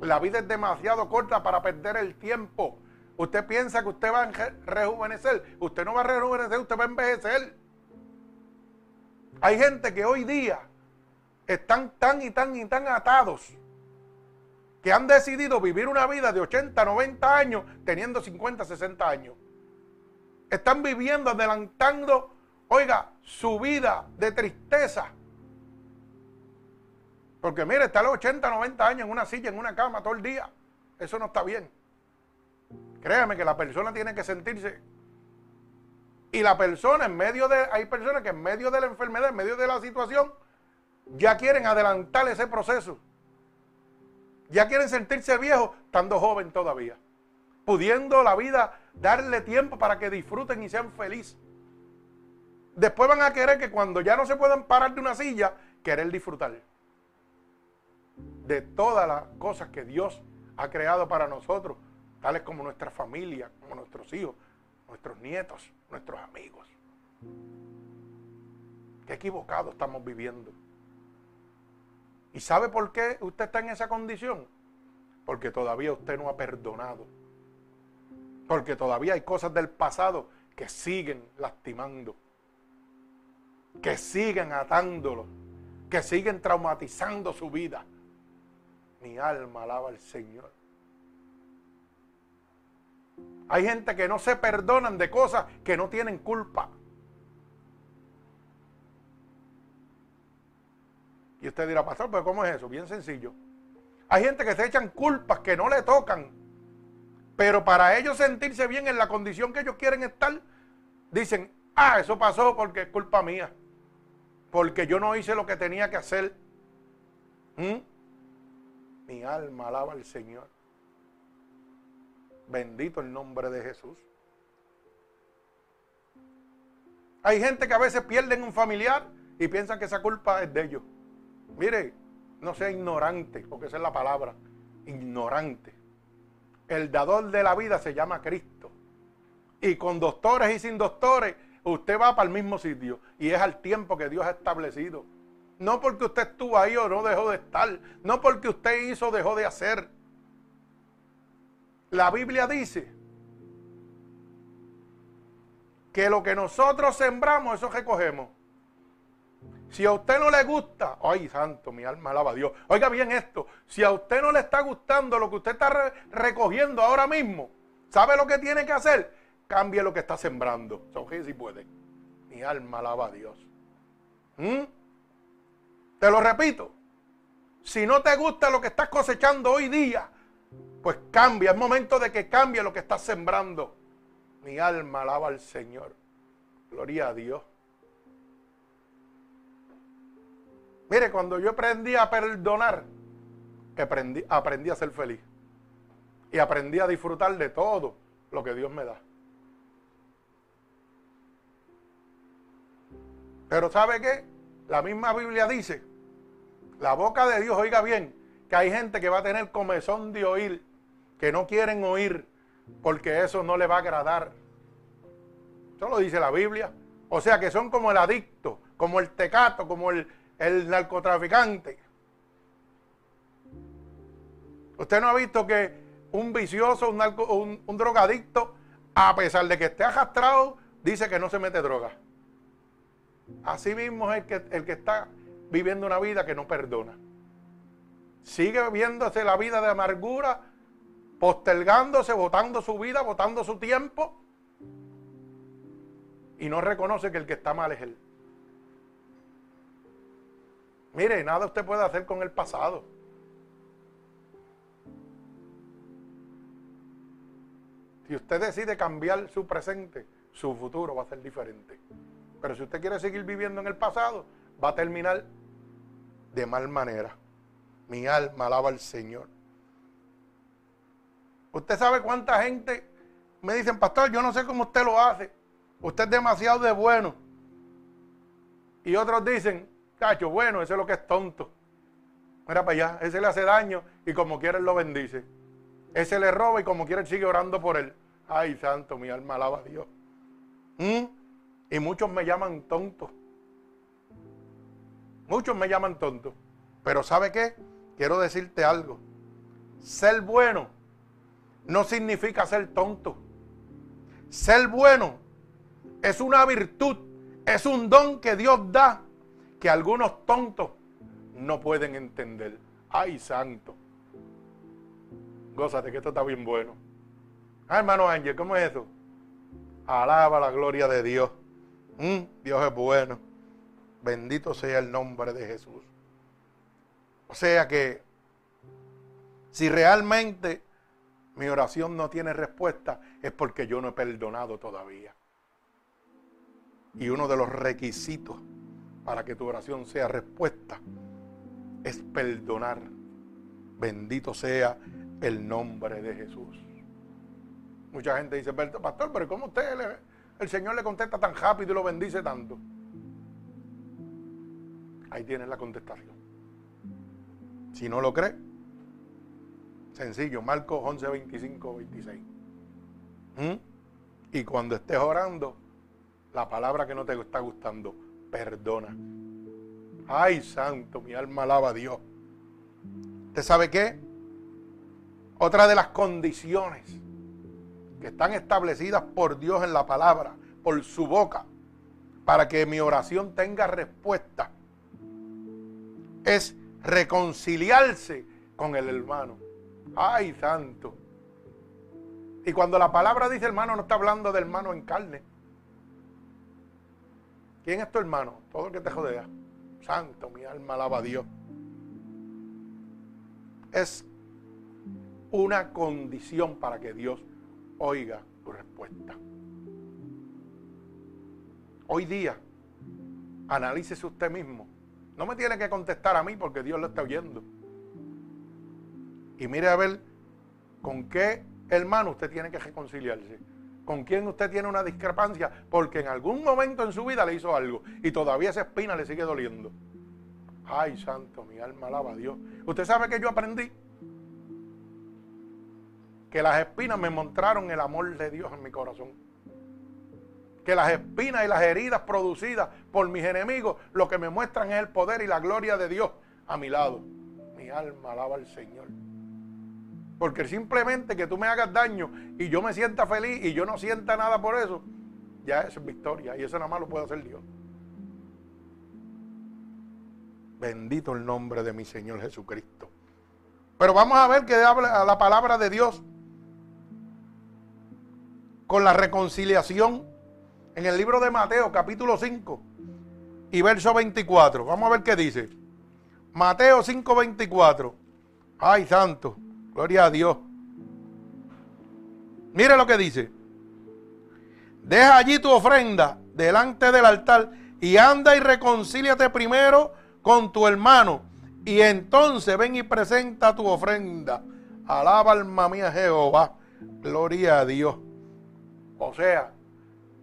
[0.00, 2.76] La vida es demasiado corta para perder el tiempo.
[3.16, 4.32] Usted piensa que usted va a
[4.66, 5.56] rejuvenecer.
[5.60, 7.56] Usted no va a rejuvenecer, usted va a envejecer.
[9.40, 10.58] Hay gente que hoy día
[11.46, 13.56] están tan y tan y tan atados
[14.82, 19.36] que han decidido vivir una vida de 80, 90 años teniendo 50, 60 años.
[20.50, 22.34] Están viviendo, adelantando,
[22.66, 25.12] oiga, su vida de tristeza.
[27.44, 30.14] Porque mire, está a los 80, 90 años en una silla, en una cama todo
[30.14, 30.48] el día.
[30.98, 31.68] Eso no está bien.
[33.02, 34.80] Créame que la persona tiene que sentirse.
[36.32, 39.36] Y la persona en medio de, hay personas que en medio de la enfermedad, en
[39.36, 40.32] medio de la situación,
[41.18, 42.98] ya quieren adelantar ese proceso.
[44.48, 46.96] Ya quieren sentirse viejos estando joven todavía.
[47.66, 51.36] Pudiendo la vida darle tiempo para que disfruten y sean felices.
[52.74, 55.52] Después van a querer que cuando ya no se puedan parar de una silla,
[55.82, 56.54] querer disfrutar
[58.16, 60.22] de todas las cosas que Dios
[60.56, 61.76] ha creado para nosotros
[62.20, 64.34] tales como nuestra familia, como nuestros hijos,
[64.88, 66.66] nuestros nietos, nuestros amigos.
[69.06, 70.50] Qué equivocado estamos viviendo.
[72.32, 74.48] ¿Y sabe por qué usted está en esa condición?
[75.26, 77.06] Porque todavía usted no ha perdonado.
[78.48, 82.16] Porque todavía hay cosas del pasado que siguen lastimando.
[83.82, 85.26] Que siguen atándolo.
[85.90, 87.84] Que siguen traumatizando su vida.
[89.04, 90.50] Mi alma alaba al Señor.
[93.50, 96.70] Hay gente que no se perdonan de cosas que no tienen culpa.
[101.42, 102.66] Y usted dirá, pastor, pero ¿cómo es eso?
[102.66, 103.34] Bien sencillo.
[104.08, 106.30] Hay gente que se echan culpas que no le tocan.
[107.36, 110.40] Pero para ellos sentirse bien en la condición que ellos quieren estar,
[111.10, 113.52] dicen, ah, eso pasó porque es culpa mía.
[114.50, 116.34] Porque yo no hice lo que tenía que hacer.
[117.58, 117.93] ¿Mm?
[119.06, 120.48] Mi alma alaba al Señor.
[122.48, 123.98] Bendito el nombre de Jesús.
[127.22, 129.06] Hay gente que a veces pierden un familiar
[129.38, 130.82] y piensan que esa culpa es de ellos.
[131.56, 131.94] Mire,
[132.40, 134.34] no sea ignorante, porque esa es la palabra,
[134.86, 135.74] ignorante.
[136.68, 138.70] El dador de la vida se llama Cristo.
[139.60, 143.00] Y con doctores y sin doctores, usted va para el mismo sitio.
[143.18, 145.06] Y es al tiempo que Dios ha establecido.
[145.64, 147.80] No porque usted estuvo ahí o no dejó de estar.
[148.02, 149.88] No porque usted hizo o dejó de hacer.
[151.88, 152.92] La Biblia dice
[155.90, 158.28] que lo que nosotros sembramos, eso recogemos.
[159.70, 162.52] Si a usted no le gusta, ay santo, mi alma alaba a Dios.
[162.68, 166.82] Oiga bien esto, si a usted no le está gustando lo que usted está recogiendo
[166.82, 167.48] ahora mismo,
[167.88, 169.14] ¿sabe lo que tiene que hacer?
[169.46, 170.88] Cambie lo que está sembrando.
[171.24, 171.66] si puede.
[172.28, 173.38] Mi alma alaba a Dios.
[174.36, 174.83] ¿Mm?
[175.98, 176.72] Te lo repito.
[177.62, 180.08] Si no te gusta lo que estás cosechando hoy día,
[180.82, 183.74] pues cambia, es momento de que cambie lo que estás sembrando.
[184.42, 185.96] Mi alma alaba al Señor.
[186.70, 187.42] Gloria a Dios.
[190.90, 192.84] Mire, cuando yo aprendí a perdonar,
[193.78, 195.20] aprendí, aprendí a ser feliz.
[196.30, 197.94] Y aprendí a disfrutar de todo
[198.30, 199.00] lo que Dios me da.
[203.48, 204.33] Pero ¿sabe qué?
[204.68, 205.82] La misma Biblia dice,
[206.80, 208.14] la boca de Dios, oiga bien,
[208.48, 210.62] que hay gente que va a tener comezón de oír
[211.18, 212.26] que no quieren oír
[212.82, 214.32] porque eso no le va a agradar.
[215.76, 216.70] Eso lo dice la Biblia.
[217.08, 220.06] O sea que son como el adicto, como el tecato, como el,
[220.38, 221.78] narcotraficante.
[224.76, 225.72] Usted no ha visto que
[226.12, 228.54] un vicioso, un, un, drogadicto,
[228.94, 231.92] a pesar de que esté arrastrado, dice que no se mete droga.
[233.42, 235.08] Así mismo es el que, el que está
[235.50, 236.96] viviendo una vida que no perdona.
[238.22, 240.40] Sigue viviéndose la vida de amargura
[241.18, 244.14] postergándose, votando su vida, votando su tiempo,
[246.38, 247.96] y no reconoce que el que está mal es él.
[250.94, 252.84] Mire, nada usted puede hacer con el pasado.
[258.06, 261.78] Si usted decide cambiar su presente, su futuro va a ser diferente.
[262.44, 264.26] Pero si usted quiere seguir viviendo en el pasado,
[264.62, 265.24] va a terminar
[266.34, 267.16] de mal manera.
[267.88, 269.28] Mi alma alaba al Señor.
[271.52, 272.86] Usted sabe cuánta gente
[273.40, 275.30] me dicen, pastor, yo no sé cómo usted lo hace.
[275.80, 277.14] Usted es demasiado de bueno.
[278.84, 279.66] Y otros dicen,
[279.98, 281.50] cacho, bueno, ese es lo que es tonto.
[282.46, 285.24] Mira para allá, ese le hace daño y como quiere él lo bendice.
[285.94, 287.94] Ese le roba y como quiere él sigue orando por él.
[288.28, 289.86] Ay, santo, mi alma alaba a Dios.
[290.76, 291.23] ¿Mm?
[291.74, 293.10] Y muchos me llaman tonto.
[295.26, 296.32] Muchos me llaman tonto.
[296.84, 297.56] Pero ¿sabe qué?
[297.96, 299.00] Quiero decirte algo.
[299.80, 300.68] Ser bueno
[301.66, 303.16] no significa ser tonto.
[304.28, 305.16] Ser bueno
[306.00, 306.96] es una virtud,
[307.44, 309.02] es un don que Dios da
[309.58, 310.70] que algunos tontos
[311.34, 312.56] no pueden entender.
[312.88, 313.74] Ay, santo.
[315.56, 316.76] Gózate que esto está bien bueno.
[317.66, 318.86] Ah, hermano Ángel, ¿cómo es eso?
[319.88, 321.32] Alaba la gloria de Dios.
[321.98, 323.18] Mm, Dios es bueno.
[324.02, 325.82] Bendito sea el nombre de Jesús.
[327.28, 328.02] O sea que
[329.50, 330.62] si realmente
[331.36, 335.14] mi oración no tiene respuesta es porque yo no he perdonado todavía.
[336.98, 338.36] Y uno de los requisitos
[339.04, 340.80] para que tu oración sea respuesta
[341.82, 342.80] es perdonar.
[343.78, 344.78] Bendito sea
[345.20, 346.58] el nombre de Jesús.
[347.92, 349.98] Mucha gente dice, pastor, pero ¿cómo usted,
[350.44, 352.58] el Señor le contesta tan rápido y lo bendice tanto?
[355.10, 356.14] Ahí tienes la contestación.
[357.72, 358.34] Si no lo cree,
[359.92, 362.20] sencillo, Marcos 11, 25, 26.
[364.32, 365.56] Y cuando estés orando,
[366.32, 367.94] la palabra que no te está gustando,
[368.30, 368.94] perdona.
[370.06, 371.98] Ay, santo, mi alma alaba a Dios.
[373.28, 373.98] ¿Usted sabe qué?
[375.38, 376.82] Otra de las condiciones
[378.04, 381.46] que están establecidas por Dios en la palabra, por su boca,
[382.26, 384.50] para que mi oración tenga respuesta,
[386.22, 389.38] es reconciliarse con el hermano.
[389.96, 390.94] Ay, santo.
[392.44, 395.22] Y cuando la palabra dice hermano, no está hablando de hermano en carne.
[397.64, 398.34] ¿Quién es tu hermano?
[398.52, 399.26] Todo el que te jodea.
[399.80, 401.24] Santo, mi alma alaba a Dios.
[403.72, 404.04] Es
[405.30, 407.18] una condición para que Dios
[407.84, 409.14] oiga tu respuesta.
[411.86, 412.36] Hoy día,
[413.48, 414.66] analícese usted mismo.
[415.18, 417.44] No me tiene que contestar a mí porque Dios lo está oyendo.
[419.38, 420.00] Y mire a ver
[420.80, 423.38] con qué hermano usted tiene que reconciliarse.
[423.84, 427.54] Con quién usted tiene una discrepancia porque en algún momento en su vida le hizo
[427.54, 429.70] algo y todavía esa espina le sigue doliendo.
[430.64, 432.38] Ay, santo, mi alma alaba a Dios.
[432.64, 433.70] Usted sabe que yo aprendí
[436.34, 439.12] que las espinas me mostraron el amor de Dios en mi corazón.
[440.64, 444.80] Que las espinas y las heridas producidas por mis enemigos lo que me muestran es
[444.80, 446.10] el poder y la gloria de Dios
[446.48, 447.02] a mi lado.
[447.56, 448.88] Mi alma alaba al Señor.
[450.18, 453.78] Porque simplemente que tú me hagas daño y yo me sienta feliz y yo no
[453.78, 454.82] sienta nada por eso,
[455.46, 456.36] ya es victoria.
[456.36, 457.42] Y eso nada más lo puede hacer Dios.
[460.58, 462.90] Bendito el nombre de mi Señor Jesucristo.
[463.78, 466.02] Pero vamos a ver que habla la palabra de Dios
[468.74, 470.04] con la reconciliación
[470.74, 472.60] en el libro de Mateo capítulo 5
[473.52, 474.64] y verso 24.
[474.64, 475.48] Vamos a ver qué dice.
[476.32, 477.94] Mateo 5, 24.
[478.58, 479.36] Ay, santo.
[479.72, 480.38] Gloria a Dios.
[482.52, 483.30] Mire lo que dice.
[484.82, 491.22] Deja allí tu ofrenda delante del altar y anda y reconcíliate primero con tu hermano.
[491.64, 494.42] Y entonces ven y presenta tu ofrenda.
[494.84, 496.56] Alaba alma mía Jehová.
[496.80, 497.98] Gloria a Dios.
[499.04, 499.52] O sea,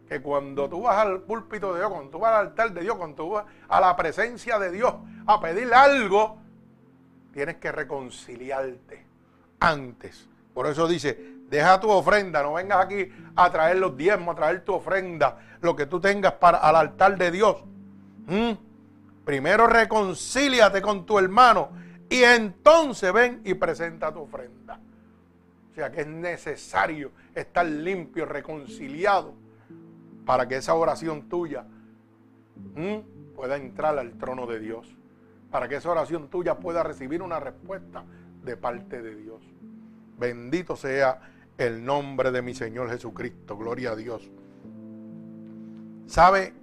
[0.07, 2.95] que cuando tú vas al púlpito de Dios, cuando tú vas al altar de Dios,
[2.95, 4.93] cuando tú vas a la presencia de Dios
[5.25, 6.38] a pedir algo,
[7.32, 9.05] tienes que reconciliarte
[9.59, 10.27] antes.
[10.53, 11.17] Por eso dice,
[11.47, 15.75] deja tu ofrenda, no vengas aquí a traer los diezmos, a traer tu ofrenda, lo
[15.75, 17.63] que tú tengas para al altar de Dios.
[18.27, 18.51] ¿Mm?
[19.23, 21.69] Primero reconcíliate con tu hermano
[22.09, 24.79] y entonces ven y presenta tu ofrenda.
[25.72, 29.34] O sea que es necesario estar limpio, reconciliado,
[30.26, 31.65] para que esa oración tuya
[33.36, 34.95] pueda entrar al trono de Dios.
[35.49, 38.03] Para que esa oración tuya pueda recibir una respuesta
[38.43, 39.41] de parte de Dios.
[40.17, 41.19] Bendito sea
[41.57, 43.57] el nombre de mi Señor Jesucristo.
[43.57, 44.30] Gloria a Dios.
[46.05, 46.53] ¿Sabe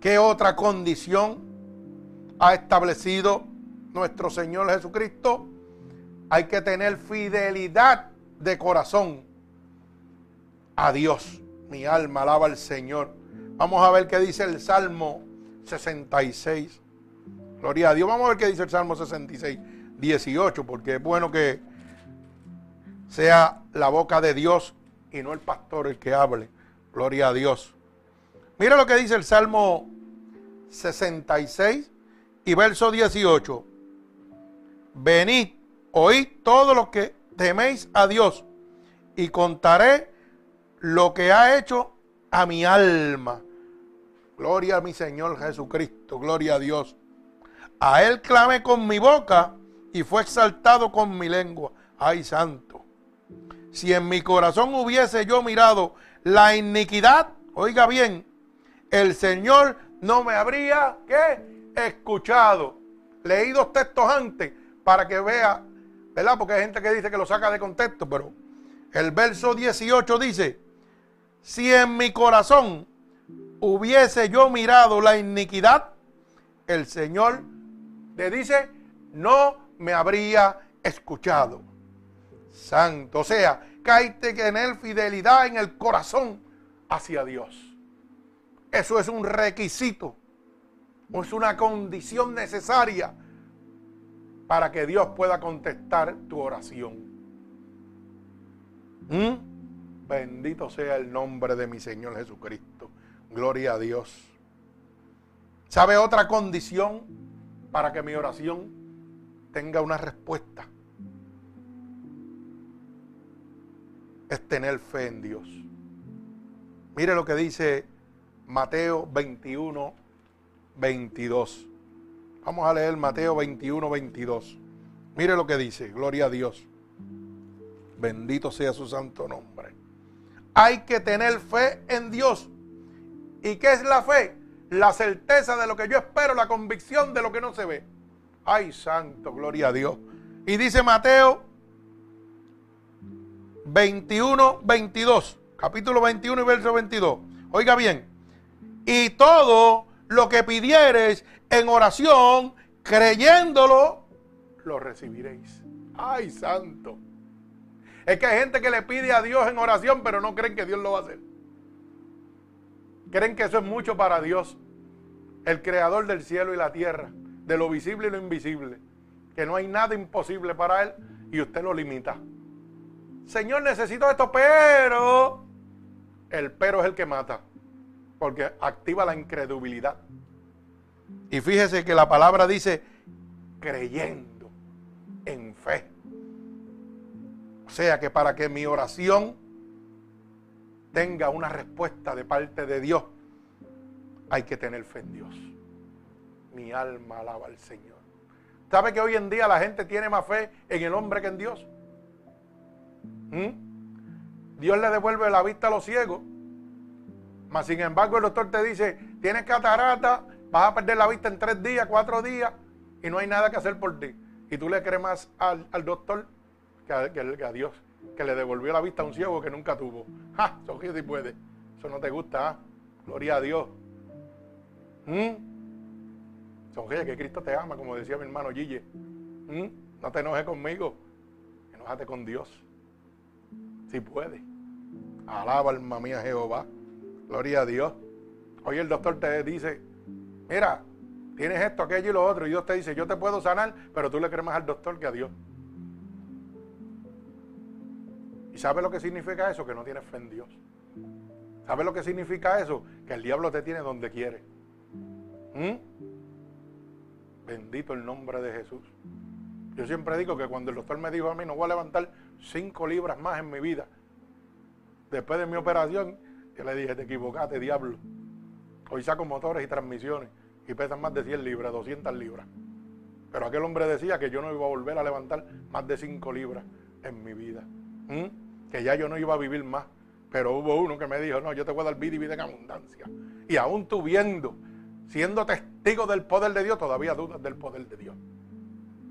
[0.00, 1.42] qué otra condición
[2.38, 3.44] ha establecido
[3.92, 5.48] nuestro Señor Jesucristo?
[6.28, 8.10] Hay que tener fidelidad
[8.44, 9.24] de corazón
[10.76, 11.40] a Dios.
[11.70, 13.14] Mi alma alaba al Señor.
[13.56, 15.22] Vamos a ver qué dice el Salmo
[15.64, 16.80] 66.
[17.60, 18.06] Gloria a Dios.
[18.06, 19.58] Vamos a ver qué dice el Salmo 66,
[19.98, 21.60] 18, porque es bueno que
[23.08, 24.74] sea la boca de Dios
[25.10, 26.48] y no el pastor el que hable.
[26.92, 27.74] Gloria a Dios.
[28.58, 29.88] Mira lo que dice el Salmo
[30.68, 31.90] 66
[32.44, 33.64] y verso 18.
[34.94, 35.54] Venid,
[35.92, 38.44] oíd todo lo que teméis a Dios
[39.16, 40.10] y contaré
[40.78, 41.92] lo que ha hecho
[42.30, 43.40] a mi alma.
[44.36, 46.96] Gloria a mi Señor Jesucristo, gloria a Dios.
[47.80, 49.54] A Él clamé con mi boca
[49.92, 51.72] y fue exaltado con mi lengua.
[51.98, 52.84] Ay, santo.
[53.70, 58.26] Si en mi corazón hubiese yo mirado la iniquidad, oiga bien,
[58.90, 60.98] el Señor no me habría.
[61.74, 62.78] Escuchado.
[63.22, 64.52] Leí dos textos antes
[64.84, 65.64] para que vea,
[66.14, 66.38] ¿verdad?
[66.38, 68.32] Porque hay gente que dice que lo saca de contexto, pero
[68.92, 70.60] el verso 18 dice,
[71.42, 72.86] si en mi corazón
[73.60, 75.90] hubiese yo mirado la iniquidad,
[76.66, 77.42] el Señor
[78.16, 78.70] le dice,
[79.12, 81.62] no me habría escuchado.
[82.52, 86.40] Santo, o sea, caíte en él fidelidad en el corazón
[86.88, 87.76] hacia Dios.
[88.70, 90.14] Eso es un requisito,
[91.12, 93.14] es una condición necesaria
[94.46, 97.14] para que Dios pueda contestar tu oración.
[99.08, 99.54] ¿Mm?
[100.08, 102.90] Bendito sea el nombre de mi Señor Jesucristo.
[103.30, 104.30] Gloria a Dios.
[105.68, 107.02] ¿Sabe otra condición
[107.72, 108.70] para que mi oración
[109.52, 110.66] tenga una respuesta?
[114.28, 115.48] Es tener fe en Dios.
[116.96, 117.86] Mire lo que dice
[118.46, 119.94] Mateo 21,
[120.76, 121.68] 22.
[122.44, 124.58] Vamos a leer Mateo 21, 22.
[125.16, 126.66] Mire lo que dice, gloria a Dios.
[127.98, 129.74] Bendito sea su santo nombre.
[130.52, 132.48] Hay que tener fe en Dios.
[133.42, 134.36] ¿Y qué es la fe?
[134.70, 137.84] La certeza de lo que yo espero, la convicción de lo que no se ve.
[138.44, 139.96] Ay, santo, gloria a Dios.
[140.46, 141.42] Y dice Mateo
[143.64, 145.38] 21, 22.
[145.56, 147.18] Capítulo 21 y verso 22.
[147.52, 148.04] Oiga bien.
[148.84, 151.24] Y todo lo que pidieres
[151.54, 154.06] en oración, creyéndolo,
[154.64, 155.64] lo recibiréis.
[155.96, 156.98] Ay, santo.
[158.06, 160.66] Es que hay gente que le pide a Dios en oración, pero no creen que
[160.66, 161.18] Dios lo va a hacer.
[163.10, 164.56] Creen que eso es mucho para Dios,
[165.44, 168.78] el creador del cielo y la tierra, de lo visible y lo invisible.
[169.34, 170.92] Que no hay nada imposible para Él
[171.30, 172.16] y usted lo limita.
[173.26, 175.44] Señor, necesito esto, pero
[176.30, 177.40] el pero es el que mata,
[178.18, 179.96] porque activa la incredulidad.
[181.30, 182.82] Y fíjese que la palabra dice
[183.60, 184.50] creyendo
[185.24, 185.84] en fe.
[187.66, 189.36] O sea que para que mi oración
[190.92, 193.04] tenga una respuesta de parte de Dios,
[194.30, 195.34] hay que tener fe en Dios.
[196.54, 197.98] Mi alma alaba al Señor.
[198.70, 201.38] ¿Sabe que hoy en día la gente tiene más fe en el hombre que en
[201.38, 201.66] Dios?
[203.30, 204.58] ¿Mm?
[204.60, 206.20] Dios le devuelve la vista a los ciegos.
[207.50, 210.24] Mas sin embargo el doctor te dice, tienes catarata,
[210.54, 212.52] vas a perder la vista en tres días, cuatro días,
[213.02, 214.14] y no hay nada que hacer por ti.
[214.48, 216.26] Y tú le crees más al, doctor
[216.86, 217.72] que a, Dios,
[218.16, 220.06] que le devolvió la vista a un ciego que nunca tuvo.
[220.36, 220.60] ¡Ja!
[220.62, 221.34] Eso sí puede.
[221.76, 222.58] Eso no te gusta, ¿ah?
[223.04, 223.66] Gloria a Dios.
[225.06, 226.72] ¿Mm?
[226.72, 228.84] Sonríe que Cristo te ama, como decía mi hermano Gille.
[229.48, 229.66] ¿Mm?
[230.00, 230.94] No te enojes conmigo,
[231.74, 232.48] enójate con Dios.
[233.90, 234.40] Si puede.
[235.26, 236.64] Alaba alma mía Jehová.
[237.26, 237.92] Gloria a Dios.
[238.64, 239.80] Hoy el doctor te dice,
[240.54, 240.82] mira,
[241.36, 242.46] tienes esto, aquello y lo otro.
[242.46, 245.00] Y Dios te dice, yo te puedo sanar, pero tú le crees más al doctor
[245.00, 245.30] que a Dios.
[248.52, 249.66] ¿Y sabes lo que significa eso?
[249.66, 250.48] Que no tienes fe en Dios.
[251.66, 252.84] ¿Sabes lo que significa eso?
[253.04, 254.44] Que el diablo te tiene donde quiere.
[255.54, 255.74] ¿Mm?
[257.46, 258.82] Bendito el nombre de Jesús.
[259.74, 262.12] Yo siempre digo que cuando el doctor me dijo a mí, no voy a levantar
[262.38, 263.86] cinco libras más en mi vida,
[265.10, 266.16] después de mi operación,
[266.56, 267.96] yo le dije, te equivocaste, diablo.
[268.88, 270.28] Hoy saco motores y transmisiones
[270.66, 272.46] y pesan más de 100 libras, 200 libras.
[273.30, 276.32] Pero aquel hombre decía que yo no iba a volver a levantar más de 5
[276.32, 276.64] libras
[277.02, 277.62] en mi vida.
[278.08, 278.70] ¿Mm?
[278.70, 279.84] Que ya yo no iba a vivir más.
[280.30, 282.34] Pero hubo uno que me dijo, no, yo te voy a dar vida y vida
[282.34, 283.06] en abundancia.
[283.48, 284.56] Y aún tú viendo,
[285.08, 288.16] siendo testigo del poder de Dios, todavía dudas del poder de Dios.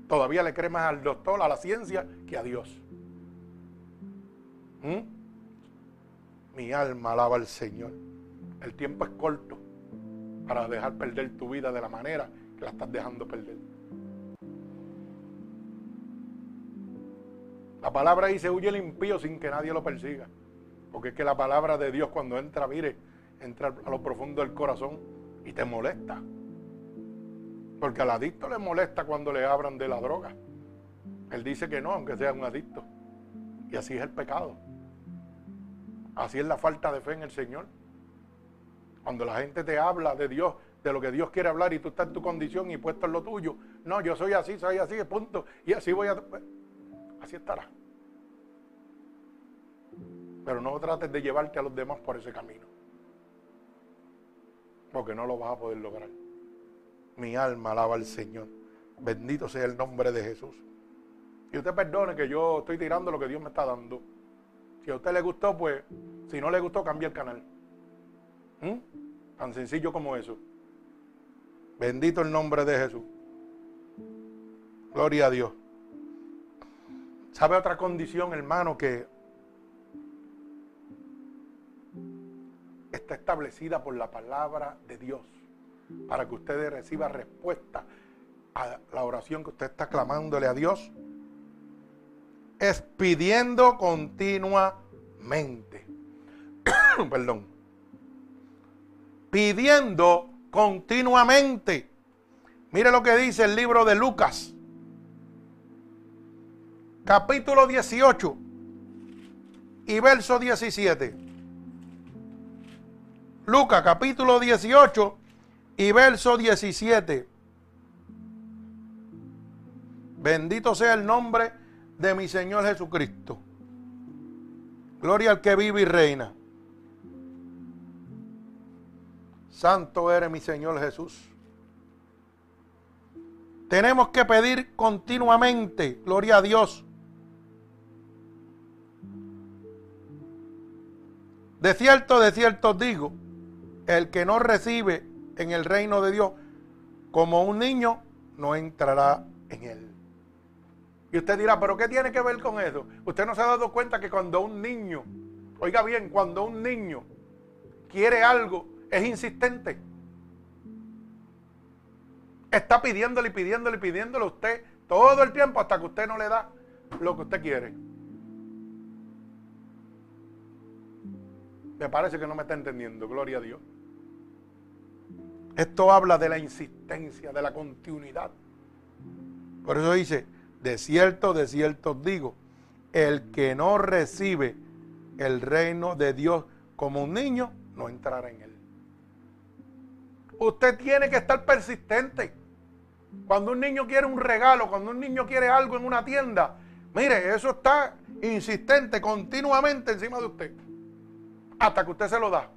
[0.08, 2.80] Todavía le crees más al doctor, a la ciencia, que a Dios.
[4.82, 6.56] ¿Mm?
[6.56, 7.92] Mi alma alaba al Señor.
[8.60, 9.63] El tiempo es corto
[10.46, 13.56] para dejar perder tu vida de la manera que la estás dejando perder.
[17.82, 20.26] La palabra dice, huye el impío sin que nadie lo persiga.
[20.90, 22.96] Porque es que la palabra de Dios cuando entra, mire,
[23.40, 25.00] entra a lo profundo del corazón
[25.44, 26.22] y te molesta.
[27.80, 30.34] Porque al adicto le molesta cuando le abran de la droga.
[31.30, 32.84] Él dice que no, aunque sea un adicto.
[33.68, 34.56] Y así es el pecado.
[36.14, 37.66] Así es la falta de fe en el Señor.
[39.04, 41.88] Cuando la gente te habla de Dios, de lo que Dios quiere hablar y tú
[41.88, 43.56] estás en tu condición y puesto en lo tuyo.
[43.84, 45.44] No, yo soy así, soy así, punto.
[45.66, 46.22] Y así voy a...
[47.20, 47.68] Así estará.
[50.44, 52.66] Pero no trates de llevarte a los demás por ese camino.
[54.92, 56.08] Porque no lo vas a poder lograr.
[57.16, 58.48] Mi alma alaba al Señor.
[58.98, 60.56] Bendito sea el nombre de Jesús.
[61.52, 64.02] Y usted perdone que yo estoy tirando lo que Dios me está dando.
[64.84, 65.82] Si a usted le gustó, pues,
[66.26, 67.42] si no le gustó, cambie el canal.
[68.64, 68.80] ¿Mm?
[69.36, 70.38] Tan sencillo como eso.
[71.78, 73.02] Bendito el nombre de Jesús.
[74.94, 75.52] Gloria a Dios.
[77.32, 79.06] ¿Sabe otra condición, hermano, que
[82.92, 85.20] está establecida por la palabra de Dios
[86.08, 87.84] para que usted reciba respuesta
[88.54, 90.90] a la oración que usted está clamándole a Dios?
[92.58, 95.84] Es pidiendo continuamente.
[97.10, 97.53] Perdón.
[99.34, 101.90] Pidiendo continuamente.
[102.70, 104.54] Mire lo que dice el libro de Lucas,
[107.04, 108.36] capítulo 18
[109.88, 111.16] y verso 17.
[113.46, 115.18] Lucas capítulo 18
[115.78, 117.28] y verso 17.
[120.18, 121.52] Bendito sea el nombre
[121.98, 123.40] de mi Señor Jesucristo.
[125.00, 126.32] Gloria al que vive y reina.
[129.54, 131.30] Santo eres mi Señor Jesús.
[133.68, 136.84] Tenemos que pedir continuamente, gloria a Dios.
[141.60, 143.12] De cierto, de cierto digo,
[143.86, 146.32] el que no recibe en el reino de Dios
[147.12, 148.02] como un niño,
[148.36, 149.90] no entrará en él.
[151.12, 152.86] Y usted dirá, pero ¿qué tiene que ver con eso?
[153.04, 155.04] Usted no se ha dado cuenta que cuando un niño,
[155.60, 157.04] oiga bien, cuando un niño
[157.88, 159.76] quiere algo, es insistente.
[162.50, 166.16] Está pidiéndole y pidiéndole y pidiéndole a usted todo el tiempo hasta que usted no
[166.16, 166.48] le da
[167.00, 167.72] lo que usted quiere.
[171.78, 173.60] Me parece que no me está entendiendo, gloria a Dios.
[175.56, 178.30] Esto habla de la insistencia, de la continuidad.
[179.64, 180.24] Por eso dice,
[180.62, 182.36] de cierto, de cierto digo,
[182.92, 184.54] el que no recibe
[185.18, 186.44] el reino de Dios
[186.76, 188.53] como un niño, no entrará en él.
[190.38, 192.32] Usted tiene que estar persistente.
[193.26, 196.56] Cuando un niño quiere un regalo, cuando un niño quiere algo en una tienda,
[196.94, 200.52] mire, eso está insistente continuamente encima de usted.
[201.58, 202.50] Hasta que usted se lo da.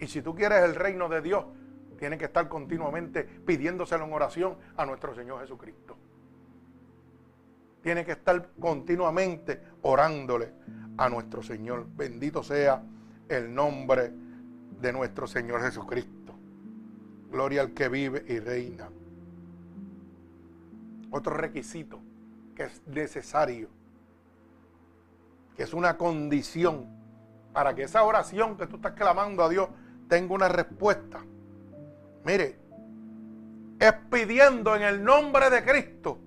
[0.00, 1.44] Y si tú quieres el reino de Dios,
[1.98, 5.96] tiene que estar continuamente pidiéndoselo en oración a nuestro Señor Jesucristo.
[7.82, 10.52] Tiene que estar continuamente orándole
[10.96, 11.86] a nuestro Señor.
[11.94, 12.82] Bendito sea
[13.28, 14.12] el nombre
[14.84, 16.34] de nuestro Señor Jesucristo.
[17.30, 18.90] Gloria al que vive y reina.
[21.10, 21.98] Otro requisito
[22.54, 23.68] que es necesario,
[25.56, 26.86] que es una condición
[27.52, 29.68] para que esa oración que tú estás clamando a Dios
[30.08, 31.24] tenga una respuesta.
[32.24, 32.58] Mire,
[33.80, 36.18] es pidiendo en el nombre de Cristo.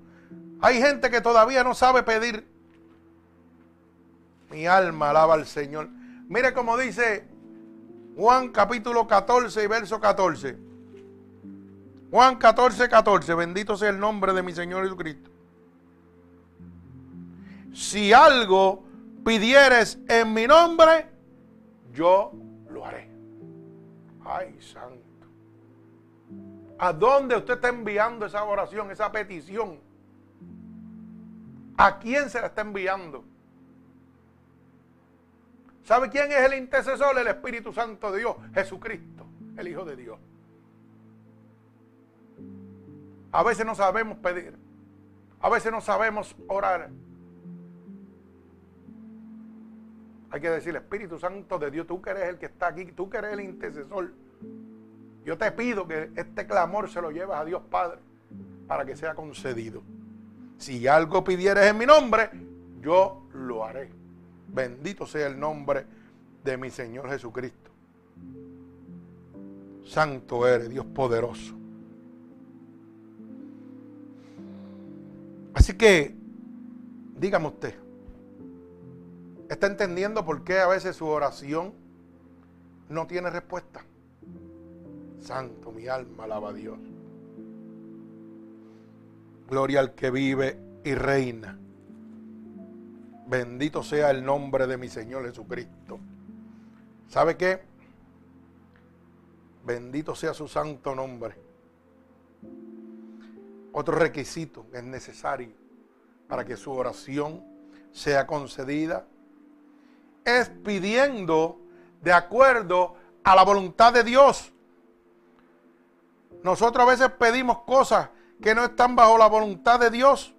[0.61, 2.47] Hay gente que todavía no sabe pedir.
[4.49, 5.89] Mi alma alaba al Señor.
[6.27, 7.36] Mire como dice
[8.17, 10.57] Juan capítulo 14 y verso 14.
[12.09, 13.35] Juan 14, 14.
[13.35, 15.29] Bendito sea el nombre de mi Señor Jesucristo.
[17.73, 18.83] Si algo
[19.23, 21.07] pidieres en mi nombre,
[21.93, 22.31] yo
[22.71, 23.07] lo haré.
[24.25, 24.97] Ay, santo.
[26.79, 29.79] ¿A dónde usted está enviando esa oración, esa petición?
[31.77, 33.23] ¿A quién se la está enviando?
[35.87, 37.17] ¿Sabe quién es el intercesor?
[37.17, 39.25] El Espíritu Santo de Dios, Jesucristo,
[39.55, 40.19] el Hijo de Dios.
[43.31, 44.53] A veces no sabemos pedir.
[45.39, 46.89] A veces no sabemos orar.
[50.29, 53.09] Hay que decir, Espíritu Santo de Dios, tú que eres el que está aquí, tú
[53.09, 54.11] que eres el intercesor.
[55.23, 57.99] Yo te pido que este clamor se lo lleves a Dios Padre
[58.67, 59.83] para que sea concedido.
[60.57, 62.29] Si algo pidieres en mi nombre,
[62.81, 63.89] yo lo haré.
[64.47, 65.85] Bendito sea el nombre
[66.43, 67.71] de mi Señor Jesucristo.
[69.85, 71.55] Santo eres, Dios poderoso.
[75.53, 76.15] Así que,
[77.17, 77.75] dígame usted,
[79.49, 81.73] está entendiendo por qué a veces su oración
[82.89, 83.83] no tiene respuesta.
[85.19, 86.77] Santo, mi alma alaba a Dios.
[89.49, 91.57] Gloria al que vive y reina.
[93.27, 95.99] Bendito sea el nombre de mi Señor Jesucristo.
[97.09, 97.61] ¿Sabe qué?
[99.65, 101.35] Bendito sea su santo nombre.
[103.73, 105.51] Otro requisito es necesario
[106.29, 107.43] para que su oración
[107.91, 109.05] sea concedida
[110.23, 111.59] es pidiendo
[112.01, 114.53] de acuerdo a la voluntad de Dios.
[116.43, 118.09] Nosotros a veces pedimos cosas
[118.41, 120.33] que no están bajo la voluntad de Dios.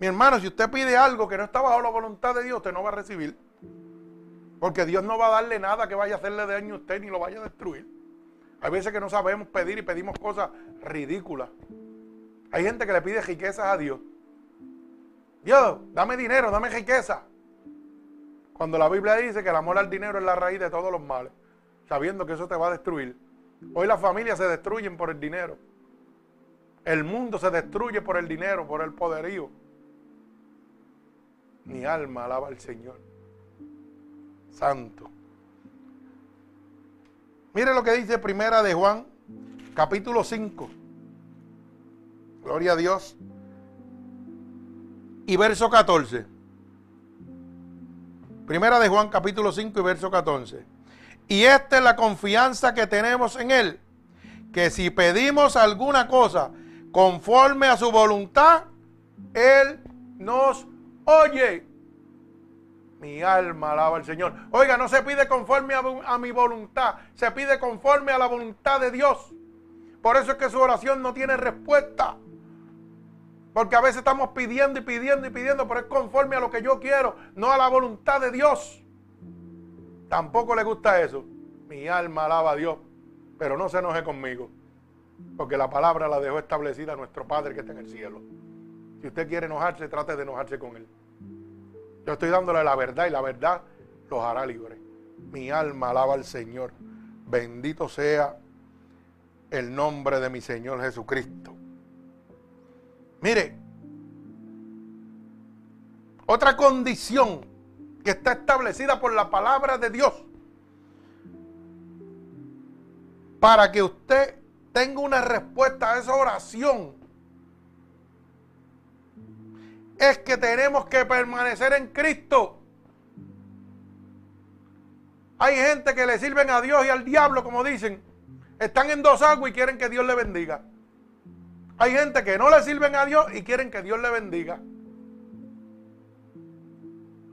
[0.00, 2.72] Mi hermano, si usted pide algo que no está bajo la voluntad de Dios, usted
[2.72, 3.36] no va a recibir.
[4.60, 7.08] Porque Dios no va a darle nada que vaya a hacerle daño a usted ni
[7.08, 7.86] lo vaya a destruir.
[8.60, 10.50] Hay veces que no sabemos pedir y pedimos cosas
[10.82, 11.48] ridículas.
[12.50, 14.00] Hay gente que le pide riquezas a Dios.
[15.44, 17.22] Dios, dame dinero, dame riqueza.
[18.52, 21.00] Cuando la Biblia dice que el amor al dinero es la raíz de todos los
[21.00, 21.32] males,
[21.88, 23.16] sabiendo que eso te va a destruir.
[23.74, 25.56] Hoy las familias se destruyen por el dinero.
[26.84, 29.50] El mundo se destruye por el dinero, por el poderío.
[31.68, 32.98] Mi alma alaba al Señor.
[34.50, 35.10] Santo.
[37.52, 39.06] Mire lo que dice Primera de Juan,
[39.74, 40.68] capítulo 5.
[42.42, 43.16] Gloria a Dios.
[45.26, 46.24] Y verso 14.
[48.46, 50.64] Primera de Juan, capítulo 5 y verso 14.
[51.28, 53.80] Y esta es la confianza que tenemos en Él,
[54.54, 56.50] que si pedimos alguna cosa
[56.90, 58.64] conforme a su voluntad,
[59.34, 59.80] Él
[60.16, 60.66] nos
[61.08, 61.66] oye.
[63.00, 64.32] Mi alma alaba al Señor.
[64.50, 68.90] Oiga, no se pide conforme a, mi voluntad, se pide conforme a la voluntad de
[68.90, 69.32] Dios.
[70.02, 72.16] Por eso es que su oración no tiene respuesta.
[73.52, 76.62] Porque a veces estamos pidiendo y pidiendo y pidiendo, pero es conforme a lo que
[76.62, 78.82] yo quiero, no a la voluntad de Dios.
[80.08, 81.24] Tampoco le gusta eso.
[81.68, 82.78] Mi alma alaba a Dios,
[83.38, 84.50] pero no se enoje conmigo.
[85.36, 88.20] Porque la palabra la dejó establecida nuestro Padre que está en el cielo.
[89.00, 90.86] Si usted quiere enojarse, trate de enojarse con Él.
[92.06, 93.62] Yo estoy dándole la verdad y la verdad
[94.10, 94.78] los hará libres.
[95.30, 96.72] Mi alma alaba al Señor.
[97.26, 98.38] Bendito sea
[99.50, 101.54] el nombre de mi Señor Jesucristo.
[103.20, 103.56] Mire,
[106.26, 107.46] otra condición
[108.04, 110.12] que está establecida por la palabra de Dios
[113.40, 114.36] para que usted
[114.72, 116.97] tenga una respuesta a esa oración
[119.98, 122.60] es que tenemos que permanecer en Cristo.
[125.38, 128.02] Hay gente que le sirven a Dios y al diablo, como dicen.
[128.58, 130.62] Están en dos aguas y quieren que Dios le bendiga.
[131.78, 134.60] Hay gente que no le sirven a Dios y quieren que Dios le bendiga.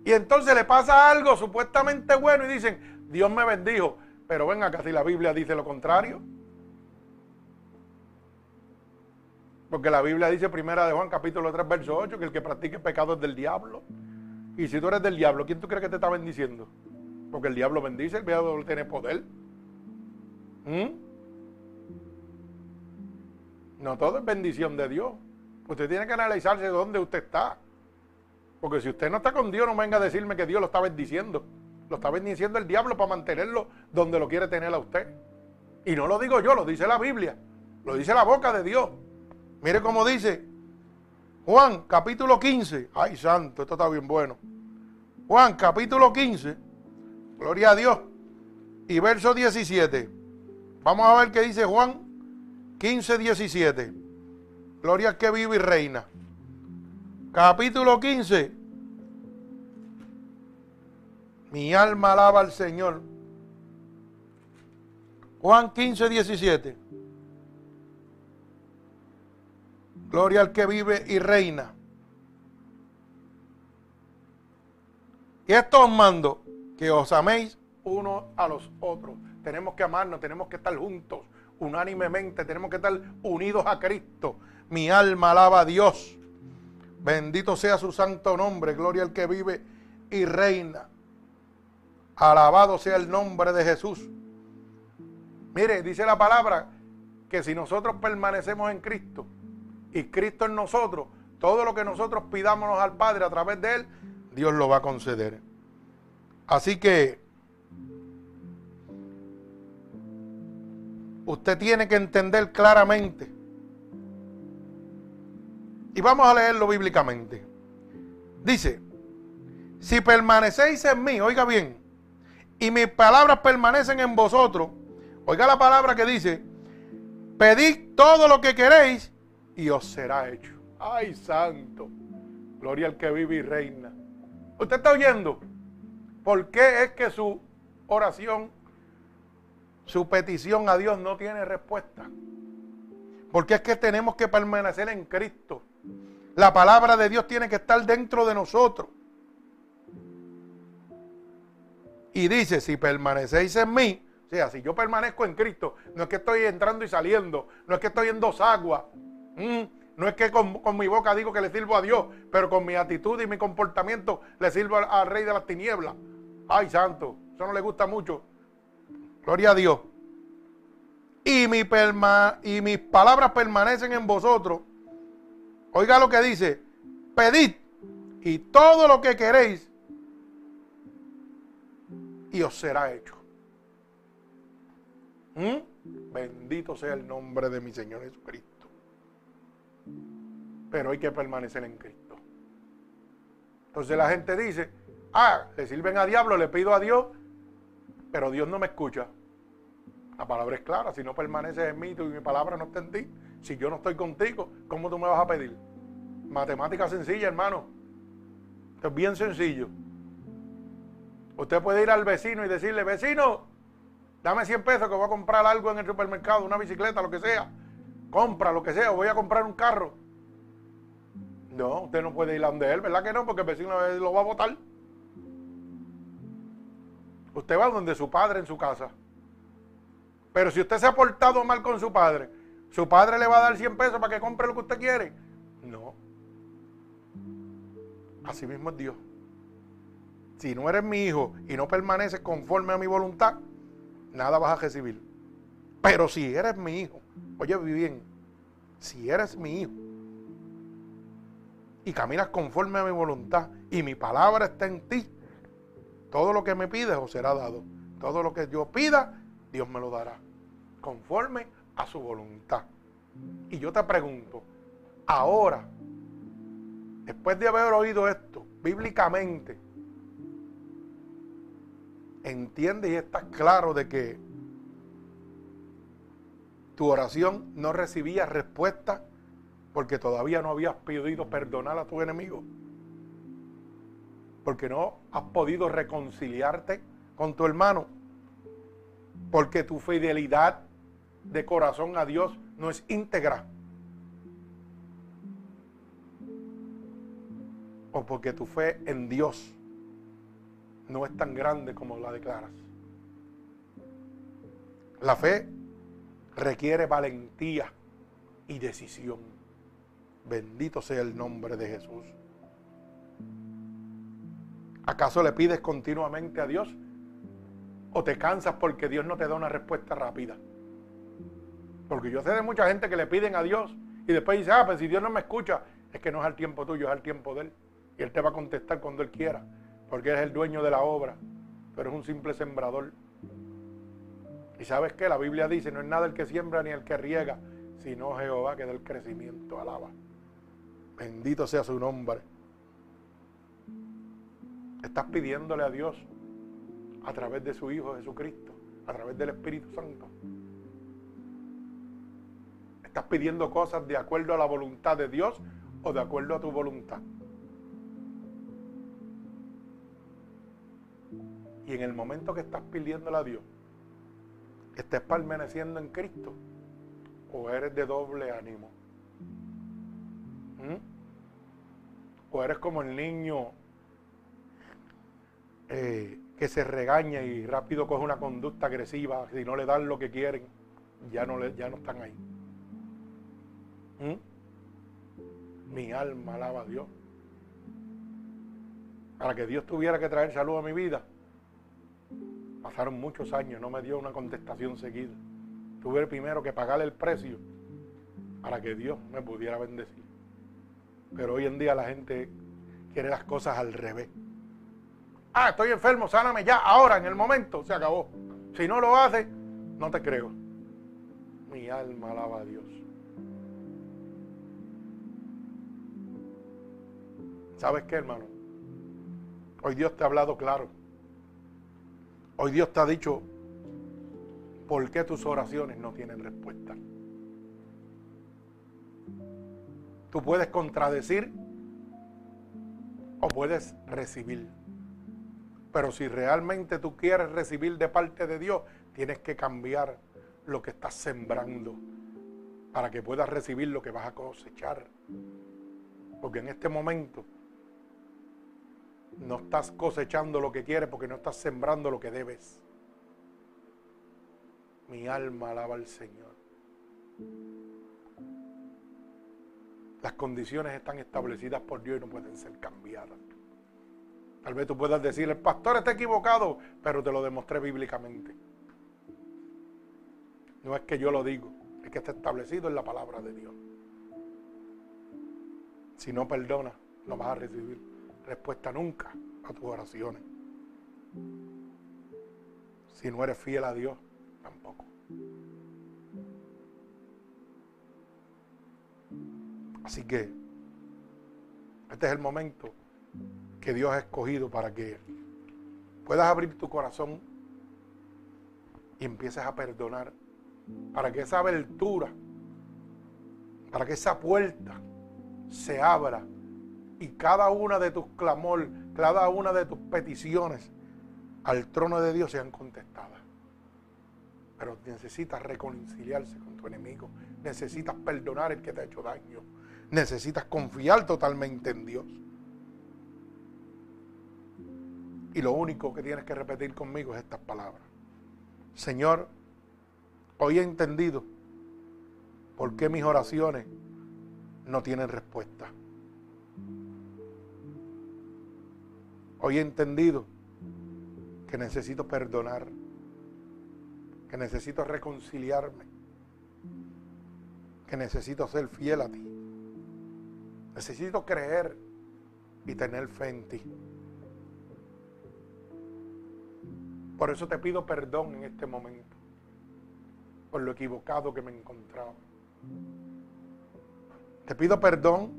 [0.04, 3.98] Y entonces le pasa algo supuestamente bueno y dicen, Dios me bendijo.
[4.28, 6.22] Pero venga acá si la Biblia dice lo contrario.
[9.76, 12.80] Porque la Biblia dice primera de Juan capítulo 3 verso 8 que el que practique
[12.80, 13.84] pecado es del diablo.
[14.56, 16.70] Y si tú eres del diablo, ¿quién tú crees que te está bendiciendo?
[17.30, 19.26] Porque el diablo bendice, el diablo tiene poder.
[20.64, 20.92] ¿Mm?
[23.82, 25.12] No todo es bendición de Dios.
[25.68, 27.58] Usted tiene que analizarse dónde usted está.
[28.62, 30.80] Porque si usted no está con Dios, no venga a decirme que Dios lo está
[30.80, 31.44] bendiciendo.
[31.90, 35.06] Lo está bendiciendo el diablo para mantenerlo donde lo quiere tener a usted.
[35.84, 37.36] Y no lo digo yo, lo dice la Biblia.
[37.84, 38.90] Lo dice la boca de Dios.
[39.62, 40.46] Mire cómo dice
[41.46, 42.90] Juan capítulo 15.
[42.94, 44.38] Ay, santo, esto está bien bueno.
[45.28, 46.58] Juan capítulo 15.
[47.38, 48.00] Gloria a Dios.
[48.88, 50.10] Y verso 17.
[50.84, 52.02] Vamos a ver qué dice Juan
[52.80, 53.94] 15, 17.
[54.82, 56.06] Gloria al que vive y reina.
[57.32, 58.52] Capítulo 15.
[61.52, 63.02] Mi alma alaba al Señor.
[65.42, 66.78] Juan 15, 17.
[70.10, 71.74] Gloria al que vive y reina.
[75.48, 76.44] Y esto os mando,
[76.78, 79.16] que os améis unos a los otros.
[79.44, 81.22] Tenemos que amarnos, tenemos que estar juntos,
[81.60, 84.38] unánimemente, tenemos que estar unidos a Cristo.
[84.70, 86.18] Mi alma alaba a Dios.
[87.00, 89.62] Bendito sea su santo nombre, gloria al que vive
[90.10, 90.90] y reina.
[92.16, 94.10] Alabado sea el nombre de Jesús.
[95.54, 96.70] Mire, dice la palabra
[97.30, 99.28] que si nosotros permanecemos en Cristo,
[99.96, 101.08] y Cristo en nosotros,
[101.40, 103.88] todo lo que nosotros pidámonos al Padre a través de Él,
[104.36, 105.40] Dios lo va a conceder.
[106.48, 107.18] Así que
[111.26, 113.32] usted tiene que entender claramente.
[115.94, 117.46] Y vamos a leerlo bíblicamente.
[118.44, 118.82] Dice,
[119.80, 121.78] si permanecéis en mí, oiga bien,
[122.60, 124.72] y mis palabras permanecen en vosotros,
[125.26, 126.44] oiga la palabra que dice,
[127.38, 129.15] pedid todo lo que queréis
[129.56, 130.54] y os será hecho.
[130.80, 131.90] Ay, santo,
[132.60, 133.92] gloria al que vive y reina.
[134.60, 135.40] ¿Usted está oyendo?
[136.24, 137.40] ¿Por qué es que su
[137.88, 138.50] oración,
[139.86, 142.10] su petición a Dios no tiene respuesta?
[143.32, 145.62] Porque es que tenemos que permanecer en Cristo.
[146.36, 148.90] La palabra de Dios tiene que estar dentro de nosotros.
[152.14, 156.10] Y dice, si permanecéis en mí, o sea, si yo permanezco en Cristo, no es
[156.10, 158.84] que estoy entrando y saliendo, no es que estoy en dos aguas,
[159.36, 162.76] no es que con, mi boca digo que le sirvo a Dios, pero con mi
[162.76, 165.96] actitud y mi comportamiento le sirvo al, rey de las tinieblas.
[166.48, 168.22] Ay, santo, eso no le gusta mucho.
[169.24, 169.80] Gloria a Dios.
[171.24, 171.64] Y, mi
[172.62, 174.62] mis palabras permanecen en vosotros.
[175.72, 176.62] Oiga lo que dice,
[177.16, 177.56] pedid
[178.22, 179.70] y todo lo que queréis
[182.32, 183.16] y os será hecho.
[185.36, 186.14] ¿Mm?
[186.14, 188.55] Bendito sea el nombre de mi Señor Jesucristo.
[190.76, 192.18] Pero hay que permanecer en Cristo.
[193.68, 194.70] Entonces la gente dice,
[195.14, 197.06] ah, le sirven a diablo, le pido a Dios,
[198.12, 199.08] pero Dios no me escucha.
[200.18, 202.92] La palabra es clara, si no permaneces en mí y mi palabra no está en
[202.92, 203.10] ti,
[203.42, 205.56] si yo no estoy contigo, ¿cómo tú me vas a pedir?
[206.28, 207.68] Matemática sencilla, hermano.
[208.76, 209.70] Esto es bien sencillo.
[211.38, 213.48] Usted puede ir al vecino y decirle, vecino,
[214.22, 217.22] dame 100 pesos que voy a comprar algo en el supermercado, una bicicleta, lo que
[217.22, 217.50] sea.
[218.12, 220.04] Compra lo que sea, voy a comprar un carro.
[221.56, 223.26] No, usted no puede ir a donde él, ¿verdad que no?
[223.26, 224.58] Porque el vecino lo va a votar.
[227.34, 228.90] Usted va donde su padre en su casa.
[230.34, 232.30] Pero si usted se ha portado mal con su padre,
[232.72, 235.14] ¿su padre le va a dar 100 pesos para que compre lo que usted quiere?
[235.64, 235.94] No.
[238.26, 238.96] Así mismo es Dios
[240.38, 243.36] si no eres mi hijo y no permaneces conforme a mi voluntad,
[244.14, 245.02] nada vas a recibir.
[245.82, 247.02] Pero si eres mi hijo,
[247.38, 248.02] oye bien,
[248.80, 249.72] si eres mi hijo
[251.86, 255.08] y caminas conforme a mi voluntad y mi palabra está en ti,
[256.12, 257.64] todo lo que me pides os será dado.
[258.00, 259.22] Todo lo que yo pida,
[259.52, 260.18] Dios me lo dará,
[260.82, 262.64] conforme a su voluntad.
[263.50, 264.44] Y yo te pregunto,
[265.06, 265.68] ahora,
[267.04, 269.58] después de haber oído esto, bíblicamente,
[272.24, 274.18] entiende y estás claro de que
[276.76, 279.06] tu oración no recibía respuesta
[279.76, 282.42] porque todavía no habías pedido perdonar a tu enemigo.
[284.46, 286.80] Porque no has podido reconciliarte
[287.18, 287.86] con tu hermano.
[289.32, 290.62] Porque tu fidelidad
[291.26, 293.48] de corazón a Dios no es íntegra.
[297.92, 299.54] O porque tu fe en Dios
[300.88, 302.52] no es tan grande como la declaras.
[305.02, 305.50] La fe
[306.38, 307.74] requiere valentía
[308.48, 309.35] y decisión.
[310.26, 312.06] Bendito sea el nombre de Jesús.
[314.86, 316.74] ¿Acaso le pides continuamente a Dios?
[317.92, 320.36] ¿O te cansas porque Dios no te da una respuesta rápida?
[321.88, 323.76] Porque yo sé de mucha gente que le piden a Dios
[324.08, 325.62] y después dice, ah, pues si Dios no me escucha,
[325.94, 327.54] es que no es al tiempo tuyo, es al tiempo de Él.
[327.98, 329.44] Y Él te va a contestar cuando Él quiera
[329.90, 331.16] porque es el dueño de la obra,
[331.76, 332.92] pero es un simple sembrador.
[334.60, 336.98] Y sabes que la Biblia dice, no es nada el que siembra ni el que
[336.98, 337.38] riega,
[337.80, 339.90] sino Jehová que da el crecimiento, alaba.
[340.98, 342.22] Bendito sea su nombre.
[344.84, 345.96] Estás pidiéndole a Dios
[347.06, 348.54] a través de su Hijo Jesucristo,
[348.88, 350.08] a través del Espíritu Santo.
[352.84, 355.42] Estás pidiendo cosas de acuerdo a la voluntad de Dios
[355.84, 357.02] o de acuerdo a tu voluntad.
[361.68, 363.42] Y en el momento que estás pidiéndole a Dios,
[364.78, 366.34] estés permaneciendo en Cristo,
[367.32, 368.70] o eres de doble ánimo.
[372.32, 373.52] O eres como el niño
[375.70, 379.98] eh, que se regaña y rápido coge una conducta agresiva, si no le dan lo
[379.98, 380.44] que quieren,
[381.12, 382.14] ya no, ya no están ahí.
[384.00, 385.74] ¿Mm?
[385.74, 386.88] Mi alma alaba a Dios.
[389.18, 391.04] Para que Dios tuviera que traer salud a mi vida,
[392.66, 395.14] Pasaron muchos años, no me dio una contestación seguida.
[395.84, 397.38] Tuve primero que pagarle el precio
[398.42, 400.04] para que Dios me pudiera bendecir.
[401.14, 402.30] Pero hoy en día la gente
[402.94, 404.10] quiere las cosas al revés.
[405.34, 408.10] Ah, estoy enfermo, sáname ya, ahora, en el momento, se acabó.
[408.56, 410.32] Si no lo hace, no te creo.
[411.52, 412.64] Mi alma alaba a Dios.
[417.58, 418.26] ¿Sabes qué, hermano?
[419.62, 420.70] Hoy Dios te ha hablado claro.
[422.38, 423.22] Hoy Dios te ha dicho
[424.68, 426.76] por qué tus oraciones no tienen respuesta.
[430.16, 431.30] Tú puedes contradecir
[433.20, 434.48] o puedes recibir.
[435.74, 438.62] Pero si realmente tú quieres recibir de parte de Dios,
[438.94, 440.00] tienes que cambiar
[440.46, 441.76] lo que estás sembrando
[442.72, 444.88] para que puedas recibir lo que vas a cosechar.
[446.22, 447.26] Porque en este momento
[449.18, 452.62] no estás cosechando lo que quieres porque no estás sembrando lo que debes.
[454.88, 456.36] Mi alma alaba al Señor.
[460.06, 463.18] Las condiciones están establecidas por Dios y no pueden ser cambiadas.
[464.44, 468.36] Tal vez tú puedas decir, el pastor está equivocado, pero te lo demostré bíblicamente.
[470.62, 471.52] No es que yo lo digo,
[471.84, 473.56] es que está establecido en la palabra de Dios.
[475.98, 476.76] Si no perdonas,
[477.08, 477.80] no vas a recibir
[478.28, 479.12] respuesta nunca
[479.44, 480.22] a tus oraciones.
[482.94, 483.98] Si no eres fiel a Dios,
[484.44, 484.86] tampoco.
[489.86, 490.32] Así que
[491.92, 492.74] este es el momento
[493.62, 494.98] que Dios ha escogido para que
[496.04, 497.22] puedas abrir tu corazón
[499.00, 500.12] y empieces a perdonar.
[500.92, 502.08] Para que esa abertura,
[503.72, 504.82] para que esa puerta
[505.52, 506.26] se abra
[507.00, 510.72] y cada una de tus clamor, cada una de tus peticiones
[511.44, 513.22] al trono de Dios sean contestadas.
[514.58, 517.12] Pero necesitas reconciliarse con tu enemigo,
[517.44, 519.42] necesitas perdonar el que te ha hecho daño,
[519.92, 522.06] necesitas confiar totalmente en Dios.
[525.34, 527.82] Y lo único que tienes que repetir conmigo es estas palabras.
[528.74, 529.28] Señor,
[530.38, 531.24] hoy he entendido
[532.56, 533.66] por qué mis oraciones
[534.66, 535.70] no tienen respuesta.
[539.40, 540.26] Hoy he entendido
[541.50, 542.68] que necesito perdonar,
[544.30, 545.86] que necesito reconciliarme,
[547.88, 549.35] que necesito ser fiel a ti.
[550.76, 551.78] Necesito creer
[552.66, 553.62] y tener fe en ti.
[557.18, 559.16] Por eso te pido perdón en este momento,
[560.52, 562.14] por lo equivocado que me he encontrado.
[564.46, 565.32] Te pido perdón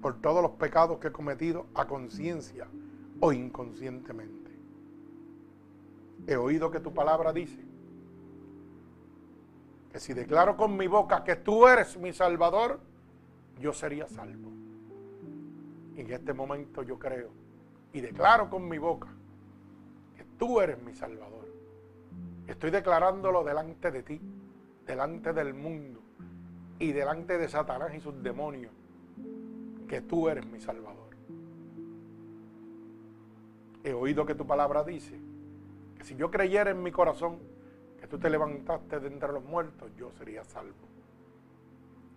[0.00, 2.66] por todos los pecados que he cometido a conciencia
[3.20, 4.50] o inconscientemente.
[6.26, 7.62] He oído que tu palabra dice
[9.92, 12.80] que si declaro con mi boca que tú eres mi Salvador,
[13.60, 14.50] yo sería salvo.
[15.96, 17.30] Y en este momento yo creo
[17.92, 19.08] y declaro con mi boca
[20.16, 21.46] que tú eres mi Salvador.
[22.46, 24.20] Estoy declarándolo delante de ti,
[24.86, 26.00] delante del mundo
[26.78, 28.72] y delante de Satanás y sus demonios,
[29.88, 31.04] que tú eres mi Salvador.
[33.84, 35.18] He oído que tu palabra dice
[35.96, 37.38] que si yo creyera en mi corazón
[38.00, 40.93] que tú te levantaste de entre los muertos, yo sería salvo.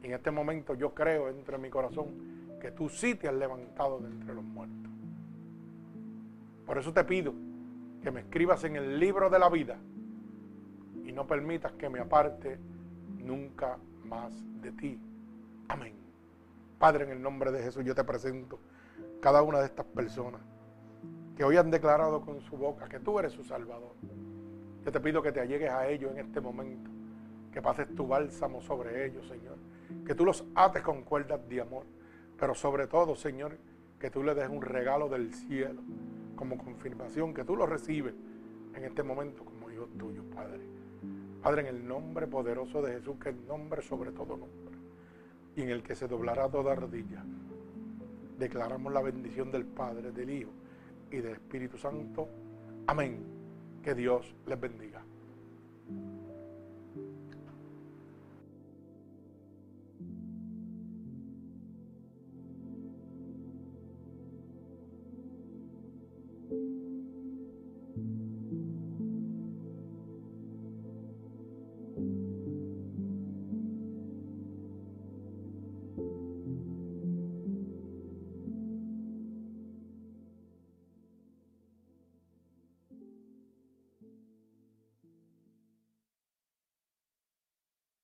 [0.04, 4.08] En este momento yo creo entre mi corazón que tú sí te has levantado de
[4.08, 4.92] entre los muertos.
[6.66, 7.34] Por eso te pido
[8.02, 9.78] que me escribas en el libro de la vida
[11.04, 12.60] y no permitas que me aparte
[13.18, 15.00] nunca más de ti.
[15.68, 15.96] Amén.
[16.78, 18.60] Padre, en el nombre de Jesús yo te presento
[19.20, 20.42] cada una de estas personas
[21.36, 23.94] que hoy han declarado con su boca que tú eres su Salvador.
[24.86, 26.90] Yo te pido que te allegues a ellos en este momento,
[27.52, 29.58] que pases tu bálsamo sobre ellos, Señor
[30.06, 31.86] que tú los ates con cuerdas de amor,
[32.40, 33.58] pero sobre todo, Señor,
[34.00, 35.82] que tú le des un regalo del cielo
[36.36, 38.14] como confirmación, que tú lo recibes
[38.76, 40.62] en este momento como hijo tuyo, Padre.
[41.42, 44.78] Padre, en el nombre poderoso de Jesús, que es nombre sobre todo nombre,
[45.56, 47.24] y en el que se doblará toda rodilla,
[48.38, 50.52] declaramos la bendición del Padre, del Hijo
[51.12, 52.28] y del Espíritu Santo.
[52.86, 53.20] Amén.
[53.82, 54.97] Que Dios les bendiga.